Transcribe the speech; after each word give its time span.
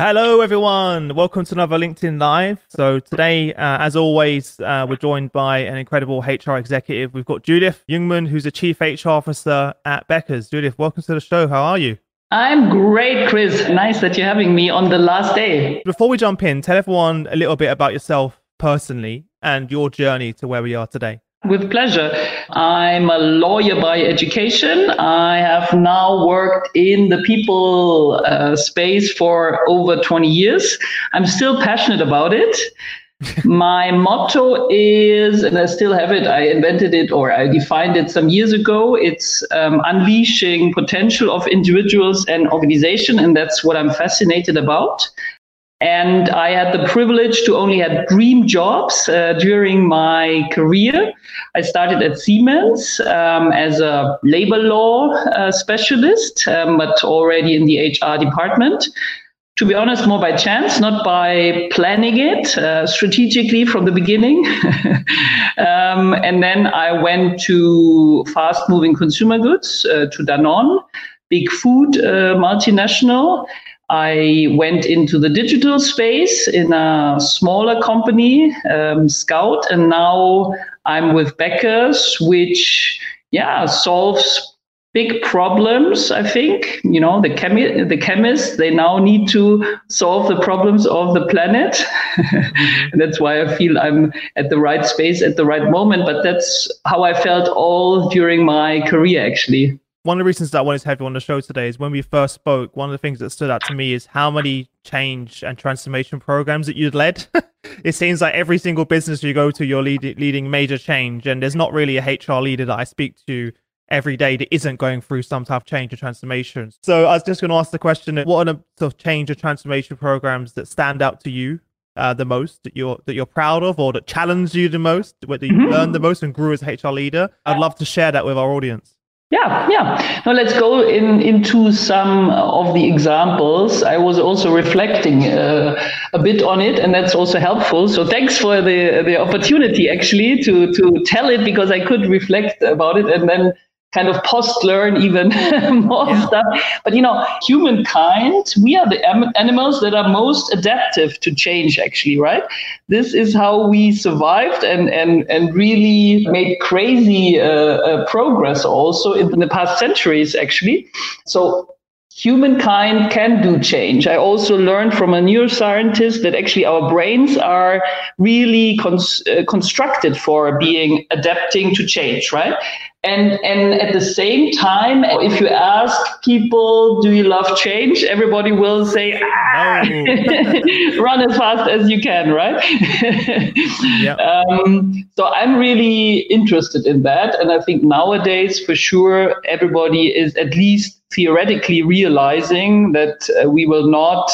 Hello, 0.00 0.42
everyone. 0.42 1.12
Welcome 1.16 1.44
to 1.46 1.56
another 1.56 1.76
LinkedIn 1.76 2.20
Live. 2.20 2.64
So, 2.68 3.00
today, 3.00 3.52
uh, 3.54 3.78
as 3.78 3.96
always, 3.96 4.60
uh, 4.60 4.86
we're 4.88 4.94
joined 4.94 5.32
by 5.32 5.58
an 5.58 5.76
incredible 5.76 6.20
HR 6.22 6.52
executive. 6.52 7.12
We've 7.14 7.24
got 7.24 7.42
Judith 7.42 7.82
Jungmann, 7.90 8.28
who's 8.28 8.46
a 8.46 8.52
chief 8.52 8.80
HR 8.80 9.08
officer 9.08 9.74
at 9.84 10.06
Becker's. 10.06 10.48
Judith, 10.48 10.78
welcome 10.78 11.02
to 11.02 11.14
the 11.14 11.20
show. 11.20 11.48
How 11.48 11.64
are 11.64 11.78
you? 11.78 11.98
I'm 12.30 12.70
great, 12.70 13.28
Chris. 13.28 13.68
Nice 13.68 14.00
that 14.00 14.16
you're 14.16 14.24
having 14.24 14.54
me 14.54 14.70
on 14.70 14.88
the 14.88 14.98
last 14.98 15.34
day. 15.34 15.82
Before 15.84 16.08
we 16.08 16.16
jump 16.16 16.44
in, 16.44 16.62
tell 16.62 16.76
everyone 16.76 17.26
a 17.32 17.34
little 17.34 17.56
bit 17.56 17.72
about 17.72 17.92
yourself 17.92 18.40
personally 18.56 19.26
and 19.42 19.68
your 19.68 19.90
journey 19.90 20.32
to 20.34 20.46
where 20.46 20.62
we 20.62 20.76
are 20.76 20.86
today. 20.86 21.18
With 21.44 21.70
pleasure. 21.70 22.10
I'm 22.50 23.08
a 23.10 23.18
lawyer 23.18 23.80
by 23.80 24.02
education. 24.02 24.90
I 24.90 25.38
have 25.38 25.72
now 25.72 26.26
worked 26.26 26.68
in 26.74 27.10
the 27.10 27.22
people 27.22 28.20
uh, 28.26 28.56
space 28.56 29.12
for 29.12 29.60
over 29.68 29.96
20 29.96 30.28
years. 30.28 30.78
I'm 31.12 31.26
still 31.26 31.62
passionate 31.62 32.00
about 32.00 32.34
it. 32.34 32.56
My 33.44 33.90
motto 33.92 34.68
is, 34.70 35.42
and 35.42 35.58
I 35.58 35.66
still 35.66 35.92
have 35.92 36.12
it, 36.12 36.26
I 36.26 36.48
invented 36.48 36.92
it 36.92 37.10
or 37.10 37.32
I 37.32 37.48
defined 37.48 37.96
it 37.96 38.10
some 38.10 38.28
years 38.28 38.52
ago. 38.52 38.94
It's 38.94 39.42
um, 39.52 39.80
unleashing 39.86 40.72
potential 40.74 41.30
of 41.30 41.46
individuals 41.46 42.26
and 42.26 42.48
organization. 42.48 43.18
And 43.18 43.36
that's 43.36 43.64
what 43.64 43.76
I'm 43.76 43.90
fascinated 43.90 44.56
about. 44.56 45.08
And 45.80 46.28
I 46.30 46.50
had 46.50 46.74
the 46.74 46.88
privilege 46.88 47.44
to 47.44 47.56
only 47.56 47.78
have 47.78 48.08
dream 48.08 48.48
jobs 48.48 49.08
uh, 49.08 49.34
during 49.34 49.86
my 49.86 50.48
career. 50.52 51.12
I 51.54 51.60
started 51.60 52.02
at 52.02 52.18
Siemens 52.18 53.00
um, 53.00 53.52
as 53.52 53.80
a 53.80 54.18
labor 54.24 54.58
law 54.58 55.10
uh, 55.10 55.52
specialist, 55.52 56.48
um, 56.48 56.78
but 56.78 57.04
already 57.04 57.54
in 57.54 57.66
the 57.66 57.78
HR 57.78 58.18
department. 58.18 58.88
To 59.58 59.66
be 59.66 59.74
honest, 59.74 60.06
more 60.06 60.20
by 60.20 60.36
chance, 60.36 60.78
not 60.80 61.04
by 61.04 61.68
planning 61.72 62.18
it 62.18 62.56
uh, 62.58 62.86
strategically 62.86 63.64
from 63.64 63.84
the 63.84 63.92
beginning. 63.92 64.46
um, 65.58 66.14
and 66.14 66.42
then 66.42 66.68
I 66.68 66.92
went 66.92 67.40
to 67.42 68.24
fast 68.34 68.68
moving 68.68 68.94
consumer 68.94 69.38
goods, 69.38 69.84
uh, 69.86 70.06
to 70.12 70.22
Danone, 70.24 70.80
big 71.28 71.50
food 71.50 71.98
uh, 71.98 72.34
multinational 72.36 73.46
I 73.90 74.48
went 74.50 74.84
into 74.84 75.18
the 75.18 75.30
digital 75.30 75.80
space 75.80 76.46
in 76.46 76.72
a 76.72 77.16
smaller 77.18 77.80
company, 77.80 78.54
um, 78.70 79.08
Scout, 79.08 79.64
and 79.70 79.88
now 79.88 80.52
I'm 80.84 81.14
with 81.14 81.36
Becker's, 81.38 82.18
which 82.20 83.00
yeah 83.30 83.66
solves 83.66 84.56
big 84.92 85.22
problems. 85.22 86.10
I 86.10 86.22
think 86.22 86.80
you 86.84 87.00
know 87.00 87.22
the 87.22 87.30
chemi- 87.30 87.88
the 87.88 87.96
chemists 87.96 88.56
they 88.58 88.70
now 88.70 88.98
need 88.98 89.26
to 89.30 89.78
solve 89.88 90.28
the 90.28 90.40
problems 90.40 90.86
of 90.86 91.14
the 91.14 91.26
planet. 91.26 91.76
mm-hmm. 92.16 92.98
that's 92.98 93.18
why 93.20 93.40
I 93.40 93.56
feel 93.56 93.78
I'm 93.78 94.12
at 94.36 94.50
the 94.50 94.58
right 94.58 94.84
space 94.84 95.22
at 95.22 95.36
the 95.36 95.46
right 95.46 95.70
moment. 95.70 96.04
But 96.04 96.22
that's 96.22 96.70
how 96.84 97.04
I 97.04 97.14
felt 97.14 97.48
all 97.48 98.10
during 98.10 98.44
my 98.44 98.82
career, 98.82 99.24
actually 99.24 99.78
one 100.04 100.18
of 100.18 100.24
the 100.24 100.26
reasons 100.26 100.52
that 100.52 100.58
I 100.58 100.62
wanted 100.62 100.80
to 100.82 100.88
have 100.88 101.00
you 101.00 101.06
on 101.06 101.12
the 101.12 101.20
show 101.20 101.40
today 101.40 101.68
is 101.68 101.78
when 101.78 101.90
we 101.90 102.02
first 102.02 102.34
spoke, 102.34 102.76
one 102.76 102.88
of 102.88 102.92
the 102.92 102.98
things 102.98 103.18
that 103.18 103.30
stood 103.30 103.50
out 103.50 103.62
to 103.64 103.74
me 103.74 103.92
is 103.92 104.06
how 104.06 104.30
many 104.30 104.70
change 104.84 105.42
and 105.42 105.58
transformation 105.58 106.20
programs 106.20 106.66
that 106.66 106.76
you'd 106.76 106.94
led. 106.94 107.26
it 107.84 107.94
seems 107.94 108.20
like 108.20 108.34
every 108.34 108.58
single 108.58 108.84
business 108.84 109.22
you 109.22 109.34
go 109.34 109.50
to, 109.50 109.64
you're 109.64 109.82
lead, 109.82 110.02
leading 110.02 110.50
major 110.50 110.78
change, 110.78 111.26
and 111.26 111.42
there's 111.42 111.56
not 111.56 111.72
really 111.72 111.96
a 111.96 112.02
HR 112.02 112.40
leader 112.40 112.64
that 112.64 112.78
I 112.78 112.84
speak 112.84 113.16
to 113.26 113.52
every 113.90 114.16
day 114.16 114.36
that 114.36 114.54
isn't 114.54 114.76
going 114.76 115.00
through 115.00 115.22
some 115.22 115.44
type 115.44 115.62
of 115.62 115.66
change 115.66 115.92
or 115.92 115.96
transformation. 115.96 116.72
So 116.82 117.06
I 117.06 117.14
was 117.14 117.22
just 117.22 117.40
going 117.40 117.50
to 117.50 117.56
ask 117.56 117.70
the 117.70 117.78
question: 117.78 118.18
What 118.18 118.46
are 118.46 118.52
the 118.52 118.60
sort 118.78 118.92
of 118.92 118.98
change 118.98 119.30
or 119.30 119.34
transformation 119.34 119.96
programs 119.96 120.52
that 120.52 120.68
stand 120.68 121.02
out 121.02 121.20
to 121.24 121.30
you 121.30 121.60
uh, 121.96 122.14
the 122.14 122.24
most 122.24 122.62
that 122.64 122.76
you're 122.76 122.98
that 123.06 123.14
you're 123.14 123.26
proud 123.26 123.62
of, 123.62 123.78
or 123.78 123.92
that 123.94 124.06
challenge 124.06 124.54
you 124.54 124.68
the 124.68 124.78
most, 124.78 125.16
whether 125.26 125.46
you 125.46 125.52
mm-hmm. 125.52 125.72
learned 125.72 125.94
the 125.94 126.00
most 126.00 126.22
and 126.22 126.32
grew 126.34 126.52
as 126.52 126.62
a 126.62 126.74
HR 126.74 126.92
leader? 126.92 127.30
I'd 127.44 127.58
love 127.58 127.74
to 127.76 127.84
share 127.84 128.12
that 128.12 128.24
with 128.24 128.38
our 128.38 128.50
audience. 128.50 128.97
Yeah, 129.30 129.68
yeah. 129.68 130.22
Now 130.24 130.32
let's 130.32 130.58
go 130.58 130.80
in 130.88 131.20
into 131.20 131.70
some 131.70 132.30
of 132.30 132.72
the 132.72 132.88
examples. 132.88 133.82
I 133.82 133.98
was 133.98 134.18
also 134.18 134.50
reflecting 134.54 135.26
uh, 135.26 135.74
a 136.14 136.18
bit 136.18 136.42
on 136.42 136.62
it, 136.62 136.78
and 136.78 136.94
that's 136.94 137.14
also 137.14 137.38
helpful. 137.38 137.88
So 137.88 138.06
thanks 138.06 138.38
for 138.38 138.62
the 138.62 139.02
the 139.04 139.20
opportunity 139.20 139.90
actually 139.90 140.42
to 140.44 140.72
to 140.72 141.02
tell 141.04 141.28
it 141.28 141.44
because 141.44 141.70
I 141.70 141.84
could 141.84 142.06
reflect 142.06 142.62
about 142.62 142.96
it 142.96 143.06
and 143.10 143.28
then 143.28 143.52
kind 143.92 144.08
of 144.08 144.22
post 144.24 144.62
learn 144.64 144.96
even 145.02 145.28
more 145.86 146.06
yeah. 146.06 146.26
stuff. 146.26 146.44
But 146.84 146.94
you 146.94 147.02
know, 147.02 147.24
humankind, 147.42 148.54
we 148.62 148.76
are 148.76 148.88
the 148.88 149.02
am- 149.08 149.32
animals 149.36 149.80
that 149.80 149.94
are 149.94 150.08
most 150.08 150.52
adaptive 150.52 151.18
to 151.20 151.34
change, 151.34 151.78
actually, 151.78 152.18
right? 152.18 152.42
This 152.88 153.14
is 153.14 153.34
how 153.34 153.66
we 153.68 153.92
survived 153.92 154.64
and 154.64 154.90
and 154.90 155.28
and 155.30 155.54
really 155.54 156.26
made 156.28 156.58
crazy 156.60 157.40
uh, 157.40 157.44
uh, 157.46 158.06
progress 158.06 158.64
also 158.64 159.12
in 159.12 159.38
the 159.38 159.48
past 159.48 159.78
centuries, 159.78 160.34
actually. 160.34 160.86
So 161.26 161.74
humankind 162.14 163.10
can 163.12 163.40
do 163.42 163.60
change. 163.60 164.06
I 164.06 164.16
also 164.16 164.56
learned 164.58 164.92
from 164.94 165.14
a 165.14 165.20
neuroscientist 165.20 166.22
that 166.22 166.34
actually 166.34 166.64
our 166.64 166.90
brains 166.90 167.36
are 167.36 167.82
really 168.18 168.76
cons- 168.78 169.22
uh, 169.28 169.44
constructed 169.48 170.16
for 170.16 170.58
being 170.58 171.04
adapting 171.10 171.74
to 171.76 171.86
change, 171.86 172.32
right? 172.32 172.54
And, 173.04 173.38
and 173.44 173.74
at 173.80 173.92
the 173.92 174.00
same 174.00 174.50
time, 174.52 175.04
if 175.04 175.40
you 175.40 175.46
ask 175.46 176.20
people, 176.22 177.00
do 177.00 177.12
you 177.12 177.22
love 177.22 177.56
change? 177.56 178.02
Everybody 178.02 178.50
will 178.50 178.84
say, 178.86 179.20
ah, 179.22 179.82
no. 179.88 180.04
run 181.00 181.30
as 181.30 181.36
fast 181.36 181.70
as 181.70 181.88
you 181.88 182.00
can, 182.00 182.32
right? 182.32 182.60
yep. 184.00 184.18
um, 184.18 185.08
so 185.16 185.26
I'm 185.26 185.56
really 185.56 186.22
interested 186.22 186.86
in 186.86 187.04
that. 187.04 187.38
And 187.38 187.52
I 187.52 187.60
think 187.60 187.84
nowadays, 187.84 188.58
for 188.64 188.74
sure, 188.74 189.40
everybody 189.46 190.08
is 190.08 190.34
at 190.34 190.56
least 190.56 191.00
theoretically 191.12 191.82
realizing 191.82 192.92
that 192.92 193.30
uh, 193.40 193.48
we 193.48 193.64
will 193.64 193.86
not 193.86 194.28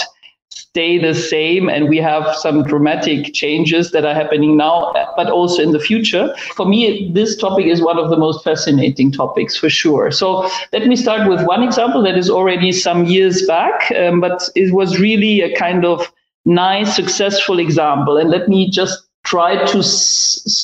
stay 0.54 0.98
the 0.98 1.15
same 1.15 1.69
and 1.69 1.88
we 1.88 1.98
have 1.98 2.34
some 2.37 2.62
dramatic 2.62 3.32
changes 3.32 3.91
that 3.92 4.04
are 4.04 4.15
happening 4.15 4.56
now 4.56 4.92
but 5.16 5.31
also 5.31 5.62
in 5.62 5.72
the 5.72 5.78
future. 5.78 6.34
For 6.54 6.66
me 6.66 7.10
this 7.12 7.37
topic 7.37 7.66
is 7.66 7.82
one 7.82 7.98
of 7.98 8.10
the 8.10 8.16
most 8.16 8.44
fascinating 8.44 9.12
topics 9.12 9.56
for 9.56 9.70
sure. 9.70 10.10
So 10.10 10.48
let 10.72 10.87
me 10.87 10.97
start 10.97 11.28
with 11.28 11.44
one 11.47 11.62
example 11.62 12.03
that 12.03 12.16
is 12.16 12.31
already 12.31 12.72
some 12.72 13.04
years 13.04 13.47
back 13.47 13.93
um, 13.93 14.20
but 14.20 14.48
it 14.54 14.72
was 14.72 14.98
really 14.98 15.41
a 15.41 15.54
kind 15.56 15.84
of 15.84 16.12
nice 16.44 16.94
successful 16.94 17.59
example. 17.59 18.16
And 18.16 18.31
let 18.31 18.48
me 18.48 18.70
just 18.70 19.04
try 19.25 19.64
to 19.64 19.82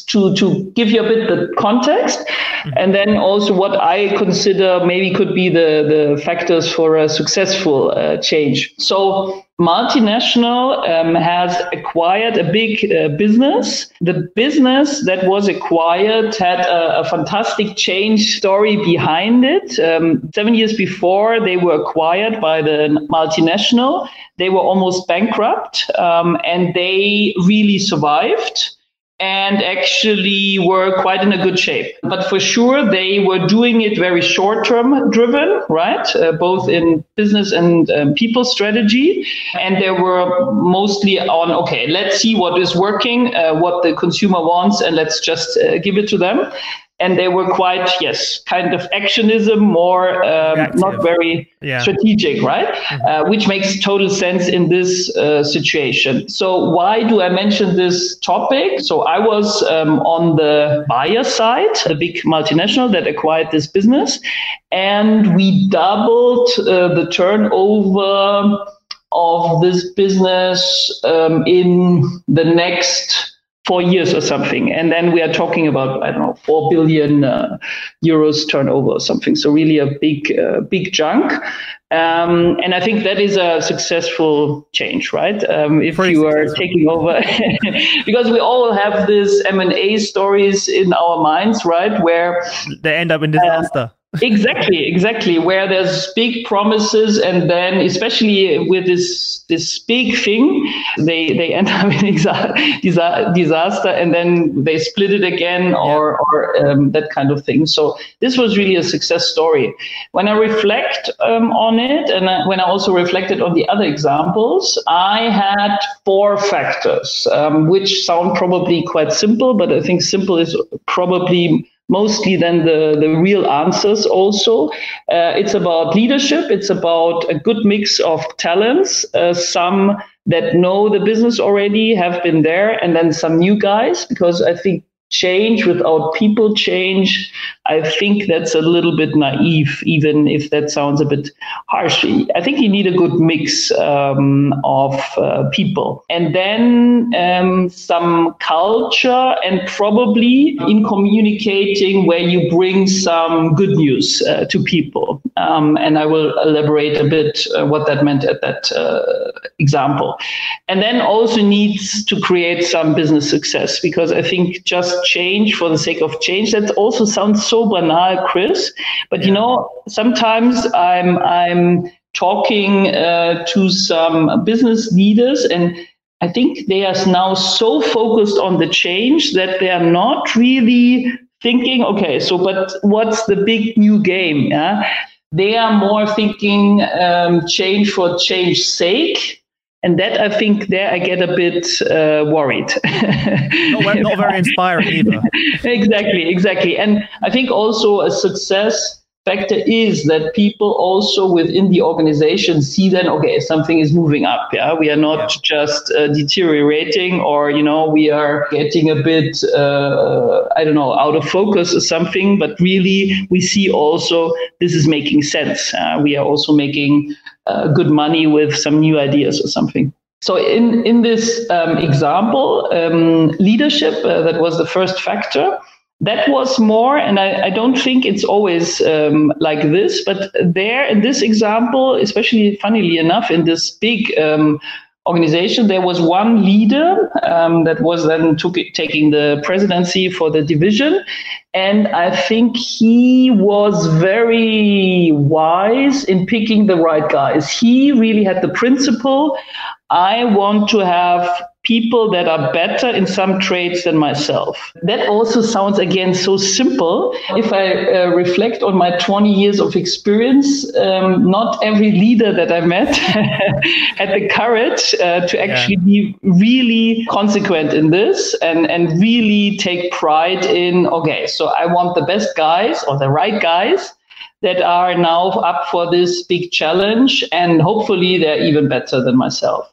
to 0.07 0.35
to 0.35 0.71
give 0.77 0.91
you 0.91 1.01
a 1.03 1.09
bit 1.09 1.29
the 1.29 1.51
context 1.57 2.19
mm-hmm. 2.19 2.71
and 2.77 2.95
then 2.95 3.17
also 3.17 3.55
what 3.55 3.75
i 3.81 4.15
consider 4.19 4.85
maybe 4.85 5.15
could 5.15 5.35
be 5.35 5.49
the 5.49 5.71
the 5.93 6.23
factors 6.23 6.71
for 6.71 6.99
a 6.99 7.09
successful 7.09 7.91
uh, 7.93 8.19
change. 8.19 8.75
So 8.77 9.43
multinational 9.61 10.89
um, 10.89 11.15
has 11.15 11.55
acquired 11.73 12.39
a 12.39 12.51
big 12.51 12.91
uh, 12.91 13.09
business. 13.17 13.91
The 14.01 14.31
business 14.35 15.05
that 15.05 15.27
was 15.27 15.49
acquired 15.49 16.35
had 16.37 16.61
a, 16.61 17.01
a 17.01 17.05
fantastic 17.05 17.77
change 17.77 18.39
story 18.39 18.77
behind 18.77 19.45
it. 19.45 19.79
Um, 19.79 20.31
seven 20.35 20.55
years 20.55 20.75
before 20.75 21.41
they 21.41 21.59
were 21.59 21.75
acquired 21.75 22.41
by 22.41 22.63
the 22.63 23.07
multinational, 23.11 24.09
they 24.39 24.49
were 24.49 24.61
almost 24.61 25.07
bankrupt 25.07 25.91
um, 25.99 26.39
and 26.45 26.73
they 26.75 27.35
really 27.47 27.79
survived 27.79 28.71
and 29.21 29.63
actually 29.63 30.59
were 30.59 31.01
quite 31.03 31.23
in 31.23 31.33
a 31.33 31.43
good 31.43 31.59
shape. 31.59 31.95
But 32.03 32.29
for 32.29 32.41
sure, 32.41 32.91
they 32.91 33.21
were 33.21 33.47
doing 33.47 33.83
it 33.83 33.99
very 33.99 34.23
short 34.23 34.67
term 34.67 35.11
driven, 35.11 35.63
right? 35.69 36.07
Uh, 36.17 36.33
both 36.33 36.69
in 36.69 37.05
business 37.17 37.53
and 37.53 37.91
um, 37.91 38.15
people 38.15 38.45
strategy. 38.45 39.27
And 39.59 39.77
they 39.77 39.91
were 39.91 40.53
mostly 40.53 41.21
on, 41.21 41.51
okay, 41.51 41.87
let's 41.87 42.17
see 42.17 42.35
what 42.35 42.59
is 42.59 42.75
working, 42.75 43.35
uh, 43.35 43.55
what 43.55 43.83
the 43.83 43.95
consumer 43.95 44.41
wants, 44.41 44.81
and 44.81 44.97
let's 44.97 45.21
just 45.21 45.59
uh, 45.59 45.79
give 45.79 45.99
it 45.99 46.09
to 46.09 46.19
them 46.19 46.51
and 47.01 47.19
they 47.19 47.29
were 47.29 47.49
quite 47.49 47.89
yes 48.01 48.41
kind 48.45 48.75
of 48.75 48.83
actionism 48.91 49.59
more 49.59 50.23
um, 50.25 50.71
not 50.75 51.03
very 51.03 51.51
yeah. 51.61 51.81
strategic 51.81 52.43
right 52.43 52.75
mm-hmm. 52.75 53.07
uh, 53.07 53.29
which 53.29 53.49
makes 53.49 53.81
total 53.81 54.09
sense 54.09 54.49
in 54.49 54.69
this 54.69 55.15
uh, 55.17 55.43
situation 55.43 56.29
so 56.29 56.71
why 56.71 57.03
do 57.03 57.21
i 57.23 57.29
mention 57.29 57.77
this 57.77 58.19
topic 58.19 58.81
so 58.81 59.03
i 59.03 59.19
was 59.19 59.63
um, 59.65 60.01
on 60.01 60.37
the 60.37 60.85
buyer 60.89 61.25
side 61.25 61.77
a 61.87 61.95
big 61.95 62.17
multinational 62.23 62.91
that 62.93 63.07
acquired 63.07 63.51
this 63.51 63.67
business 63.67 64.21
and 64.71 65.35
we 65.35 65.69
doubled 65.69 66.49
uh, 66.61 66.95
the 66.95 67.09
turnover 67.11 68.65
of 69.13 69.61
this 69.61 69.91
business 69.95 71.01
um, 71.05 71.45
in 71.47 72.03
the 72.29 72.45
next 72.45 73.40
four 73.67 73.83
years 73.83 74.15
or 74.15 74.21
something. 74.21 74.73
And 74.73 74.91
then 74.91 75.13
we 75.13 75.23
are 75.23 75.33
talking 75.33 75.67
about, 75.67 76.03
I 76.03 76.11
don't 76.11 76.21
know, 76.21 76.35
4 76.45 76.71
billion 76.71 77.25
uh, 77.25 77.59
euros 78.05 78.49
turnover 78.49 78.93
or 78.93 79.01
something. 79.01 79.37
So 79.37 79.51
really 79.51 79.79
a 79.79 79.87
big, 80.01 80.37
uh, 80.39 80.61
big 80.63 80.93
chunk. 80.93 81.33
Um, 81.93 82.57
and 82.63 82.73
I 82.73 82.81
think 82.81 83.03
that 83.03 83.21
is 83.21 83.37
a 83.37 83.61
successful 83.61 84.67
change, 84.73 85.13
right? 85.13 85.43
Um, 85.51 85.83
if 85.83 85.97
Pretty 85.97 86.13
you 86.13 86.27
are 86.27 86.47
taking 86.55 86.89
over, 86.89 87.21
because 88.07 88.31
we 88.31 88.39
all 88.39 88.73
have 88.73 89.09
this 89.09 89.45
M 89.47 89.59
and 89.59 89.73
A 89.73 89.99
stories 89.99 90.69
in 90.69 90.93
our 90.93 91.21
minds, 91.21 91.65
right? 91.65 92.01
Where 92.03 92.45
they 92.83 92.97
end 92.97 93.11
up 93.11 93.23
in 93.23 93.33
disaster. 93.33 93.91
Uh, 93.93 94.00
exactly 94.23 94.87
exactly. 94.87 95.39
Where 95.39 95.69
there's 95.69 96.13
big 96.15 96.45
promises 96.45 97.19
and 97.19 97.49
then 97.49 97.81
especially 97.81 98.59
with 98.69 98.87
this 98.87 99.45
this 99.49 99.79
big 99.79 100.17
thing 100.19 100.73
they 100.99 101.33
they 101.33 101.53
end 101.55 101.69
up 101.69 101.93
in 101.93 102.15
disaster 102.15 103.89
and 103.89 104.15
then 104.15 104.65
they 104.65 104.79
split 104.79 105.13
it 105.13 105.25
again 105.25 105.75
or 105.75 106.19
or 106.19 106.57
um, 106.67 106.93
that 106.93 107.11
kind 107.11 107.31
of 107.31 107.45
thing. 107.45 107.67
So 107.67 107.97
this 108.21 108.37
was 108.37 108.57
really 108.59 108.77
a 108.77 108.83
success 108.83 109.27
story. 109.27 109.75
When 110.13 110.29
i 110.29 110.33
reflect 110.33 111.11
um, 111.21 111.53
on 111.53 111.79
it 111.79 112.11
and 112.11 112.29
I, 112.29 112.47
when 112.47 112.61
i 112.61 112.65
also 112.65 112.93
reflected 112.93 113.41
on 113.41 113.55
the 113.55 113.69
other 113.69 113.85
examples 113.85 114.83
i 114.89 115.29
had 115.31 115.79
four 116.05 116.39
factors 116.39 117.27
um, 117.33 117.69
which 117.69 118.05
sound 118.05 118.37
probably 118.37 118.83
quite 118.85 119.13
simple 119.13 119.55
but 119.55 119.73
i 119.73 119.81
think 119.81 120.03
simple 120.03 120.39
is 120.39 120.57
probably 120.87 121.71
mostly 121.91 122.37
than 122.37 122.65
the, 122.65 122.97
the 122.99 123.09
real 123.09 123.47
answers 123.47 124.07
also. 124.07 124.69
Uh, 125.11 125.35
it's 125.37 125.55
about 125.55 125.95
leadership. 125.95 126.51
It's 126.51 126.71
about 126.71 127.29
a 127.29 127.39
good 127.39 127.65
mix 127.65 127.99
of 128.01 128.25
talents, 128.39 129.05
uh, 129.15 129.35
some 129.35 129.99
that 130.27 130.55
know 130.55 130.89
the 130.89 131.01
business 131.01 131.41
already, 131.41 131.95
have 131.95 132.23
been 132.23 132.43
there, 132.43 132.83
and 132.83 132.95
then 132.95 133.13
some 133.13 133.39
new 133.39 133.59
guys, 133.59 134.05
because 134.07 134.41
I 134.41 134.55
think 134.55 134.85
change 135.11 135.67
without 135.67 136.15
people 136.15 136.55
change, 136.55 137.33
I 137.67 137.89
think 137.89 138.27
that's 138.27 138.55
a 138.55 138.61
little 138.61 138.97
bit 138.97 139.15
naive, 139.15 139.83
even 139.85 140.27
if 140.27 140.51
that 140.51 140.71
sounds 140.71 141.01
a 141.01 141.05
bit 141.05 141.31
harsh. 141.67 142.05
I 142.35 142.41
think 142.43 142.59
you 142.59 142.69
need 142.69 142.87
a 142.87 142.97
good 142.97 143.15
mix 143.15 143.71
um, 143.73 144.55
of 144.65 144.95
uh, 145.17 145.49
people. 145.51 146.05
And 146.09 146.35
then 146.35 147.13
um, 147.17 147.69
some 147.69 148.35
culture, 148.41 149.35
and 149.45 149.67
probably 149.69 150.59
in 150.69 150.85
communicating 150.85 152.07
where 152.07 152.19
you 152.19 152.49
bring 152.51 152.87
some 152.87 153.55
good 153.55 153.71
news 153.71 154.23
uh, 154.23 154.47
to 154.47 154.63
people. 154.63 155.21
Um, 155.37 155.77
and 155.77 155.99
I 155.99 156.07
will 156.07 156.39
elaborate 156.41 156.97
a 156.97 157.05
bit 157.05 157.47
uh, 157.57 157.67
what 157.67 157.87
that 157.87 158.05
meant 158.05 158.25
at 158.25 158.41
that 158.43 158.71
uh, 158.73 159.33
example. 159.59 160.19
And 160.69 160.83
then 160.83 161.01
also 161.01 161.43
needs 161.43 162.05
to 162.07 162.21
create 162.21 162.65
some 162.65 162.95
business 162.95 163.29
success 163.29 163.81
because 163.81 164.13
I 164.13 164.23
think 164.23 164.65
just 164.65 165.00
change 165.05 165.55
for 165.55 165.69
the 165.69 165.79
sake 165.79 166.01
of 166.01 166.21
change. 166.21 166.53
That 166.53 166.71
also 166.73 167.05
sounds 167.05 167.47
so 167.47 167.69
banal, 167.69 168.25
Chris. 168.27 168.73
But 169.11 169.25
you 169.25 169.33
know, 169.33 169.69
sometimes 169.89 170.67
I'm 170.75 171.19
I'm 171.19 171.91
talking 172.15 172.89
uh, 172.89 173.45
to 173.47 173.71
some 173.71 174.45
business 174.45 174.93
leaders 174.93 175.45
and 175.45 175.77
I 176.21 176.29
think 176.29 176.67
they 176.67 176.85
are 176.85 177.07
now 177.07 177.35
so 177.35 177.81
focused 177.81 178.39
on 178.39 178.59
the 178.59 178.69
change 178.69 179.33
that 179.33 179.59
they 179.59 179.71
are 179.71 179.83
not 179.83 180.35
really 180.37 181.11
thinking, 181.43 181.83
okay, 181.83 182.21
so 182.21 182.37
but 182.37 182.73
what's 182.83 183.25
the 183.25 183.37
big 183.37 183.77
new 183.79 184.03
game? 184.03 184.47
Yeah? 184.47 184.87
They 185.33 185.57
are 185.57 185.73
more 185.73 186.07
thinking 186.07 186.83
um, 186.83 187.47
change 187.47 187.93
for 187.93 188.19
change 188.19 188.59
sake 188.59 189.40
and 189.83 189.99
that 189.99 190.21
I 190.21 190.37
think 190.39 190.69
there 190.69 190.91
I 190.91 190.99
get 190.99 191.23
a 191.23 191.35
bit 191.35 191.67
uh, 191.83 192.31
worried. 192.31 192.71
not, 192.85 193.97
not 193.99 194.19
very 194.19 194.39
inspiring 194.45 194.89
either. 194.89 195.23
exactly, 195.65 196.29
exactly. 196.29 196.77
And 196.77 197.09
I 197.23 197.31
think 197.31 197.51
also 197.51 198.03
a 198.03 198.11
success 198.11 199.01
factor 199.27 199.57
is 199.67 200.05
that 200.05 200.35
people 200.35 200.73
also 200.73 201.31
within 201.31 201.71
the 201.71 201.83
organization 201.83 202.63
see 202.63 202.89
then 202.89 203.07
okay 203.07 203.39
something 203.39 203.79
is 203.79 203.93
moving 203.93 204.25
up 204.25 204.49
yeah 204.51 204.73
we 204.73 204.91
are 204.91 204.97
not 204.97 205.19
yeah. 205.19 205.41
just 205.43 205.93
uh, 205.93 206.09
deteriorating 206.09 207.21
or 207.21 207.51
you 207.51 207.63
know 207.63 207.87
we 207.87 208.11
are 208.11 208.49
getting 208.51 208.89
a 208.89 208.95
bit 208.97 209.45
uh, 209.55 210.49
i 210.57 210.65
don't 210.65 210.75
know 210.75 210.99
out 210.99 211.15
of 211.15 211.25
focus 211.25 211.75
or 211.75 211.81
something 211.81 212.39
but 212.39 212.59
really 212.61 213.29
we 213.29 213.43
see 213.43 213.71
also 213.71 214.33
this 214.59 214.75
is 214.75 214.89
making 214.89 215.23
sense 215.23 215.75
uh, 215.75 216.01
we 216.03 216.17
are 216.17 216.25
also 216.25 216.51
making 216.51 217.15
uh, 217.51 217.69
good 217.69 217.91
money 217.91 218.27
with 218.27 218.55
some 218.55 218.81
new 218.81 218.99
ideas 218.99 219.41
or 219.45 219.49
something. 219.49 219.93
So 220.23 220.37
in 220.37 220.85
in 220.85 221.03
this 221.03 221.49
um, 221.51 221.79
example, 221.79 222.69
um, 222.73 223.29
leadership 223.39 223.95
uh, 224.05 224.23
that 224.23 224.41
was 224.41 224.59
the 224.59 224.67
first 224.67 225.01
factor. 225.01 225.59
That 226.03 226.31
was 226.31 226.59
more, 226.59 226.97
and 226.97 227.19
I, 227.19 227.49
I 227.49 227.51
don't 227.51 227.77
think 227.77 228.07
it's 228.07 228.25
always 228.25 228.81
um, 228.81 229.35
like 229.39 229.61
this, 229.71 230.03
but 230.05 230.33
there 230.43 230.87
in 230.87 231.03
this 231.03 231.21
example, 231.21 231.95
especially 231.97 232.57
funnily 232.63 232.97
enough, 232.97 233.31
in 233.31 233.45
this 233.45 233.71
big 233.71 234.19
um, 234.19 234.59
organization, 235.11 235.67
there 235.67 235.85
was 235.91 236.01
one 236.01 236.45
leader 236.45 237.11
um, 237.25 237.65
that 237.65 237.81
was 237.81 238.07
then 238.07 238.37
took, 238.37 238.55
taking 238.75 239.11
the 239.11 239.27
presidency 239.45 240.09
for 240.09 240.31
the 240.31 240.43
division. 240.43 241.05
And 241.53 241.89
I 241.89 242.15
think 242.29 242.57
he 242.57 243.31
was 243.33 243.75
very 244.09 245.11
wise 245.13 246.05
in 246.05 246.27
picking 246.27 246.67
the 246.67 246.77
right 246.77 247.09
guys. 247.11 247.51
He 247.51 247.91
really 247.91 248.25
had 248.31 248.41
the 248.41 248.53
principle 248.63 249.37
I 249.91 250.25
want 250.25 250.69
to 250.71 250.79
have 250.79 251.29
people 251.63 252.11
that 252.11 252.27
are 252.27 252.53
better 252.53 252.89
in 252.89 253.07
some 253.07 253.39
traits 253.39 253.85
than 253.85 253.97
myself. 253.99 254.73
That 254.83 255.07
also 255.09 255.43
sounds 255.43 255.79
again 255.79 256.15
so 256.15 256.37
simple. 256.37 257.15
If 257.31 257.53
I 257.53 257.73
uh, 257.73 258.07
reflect 258.09 258.63
on 258.63 258.77
my 258.77 258.97
20 258.97 259.31
years 259.31 259.61
of 259.61 259.77
experience, 259.77 260.75
um, 260.77 261.31
not 261.31 261.63
every 261.63 261.93
leader 261.93 262.33
that 262.33 262.51
I 262.51 262.61
met 262.63 262.97
had 262.97 264.09
the 264.15 264.29
courage 264.31 264.95
uh, 265.03 265.27
to 265.27 265.41
actually 265.41 265.77
yeah. 265.85 266.13
be 266.13 266.19
really 266.23 267.07
consequent 267.11 267.75
in 267.75 267.91
this 267.91 268.35
and, 268.41 268.71
and 268.71 268.99
really 268.99 269.59
take 269.59 269.93
pride 269.93 270.47
in, 270.47 270.87
okay, 270.87 271.27
so 271.27 271.49
I 271.49 271.67
want 271.67 271.95
the 271.95 272.03
best 272.03 272.35
guys 272.37 272.83
or 272.85 272.99
the 272.99 273.11
right 273.11 273.41
guys 273.41 273.93
that 274.43 274.63
are 274.63 274.97
now 274.97 275.29
up 275.29 275.69
for 275.71 275.91
this 275.91 276.23
big 276.23 276.51
challenge 276.51 277.23
and 277.33 277.61
hopefully 277.61 278.17
they're 278.17 278.43
even 278.43 278.69
better 278.69 279.03
than 279.05 279.17
myself. 279.17 279.71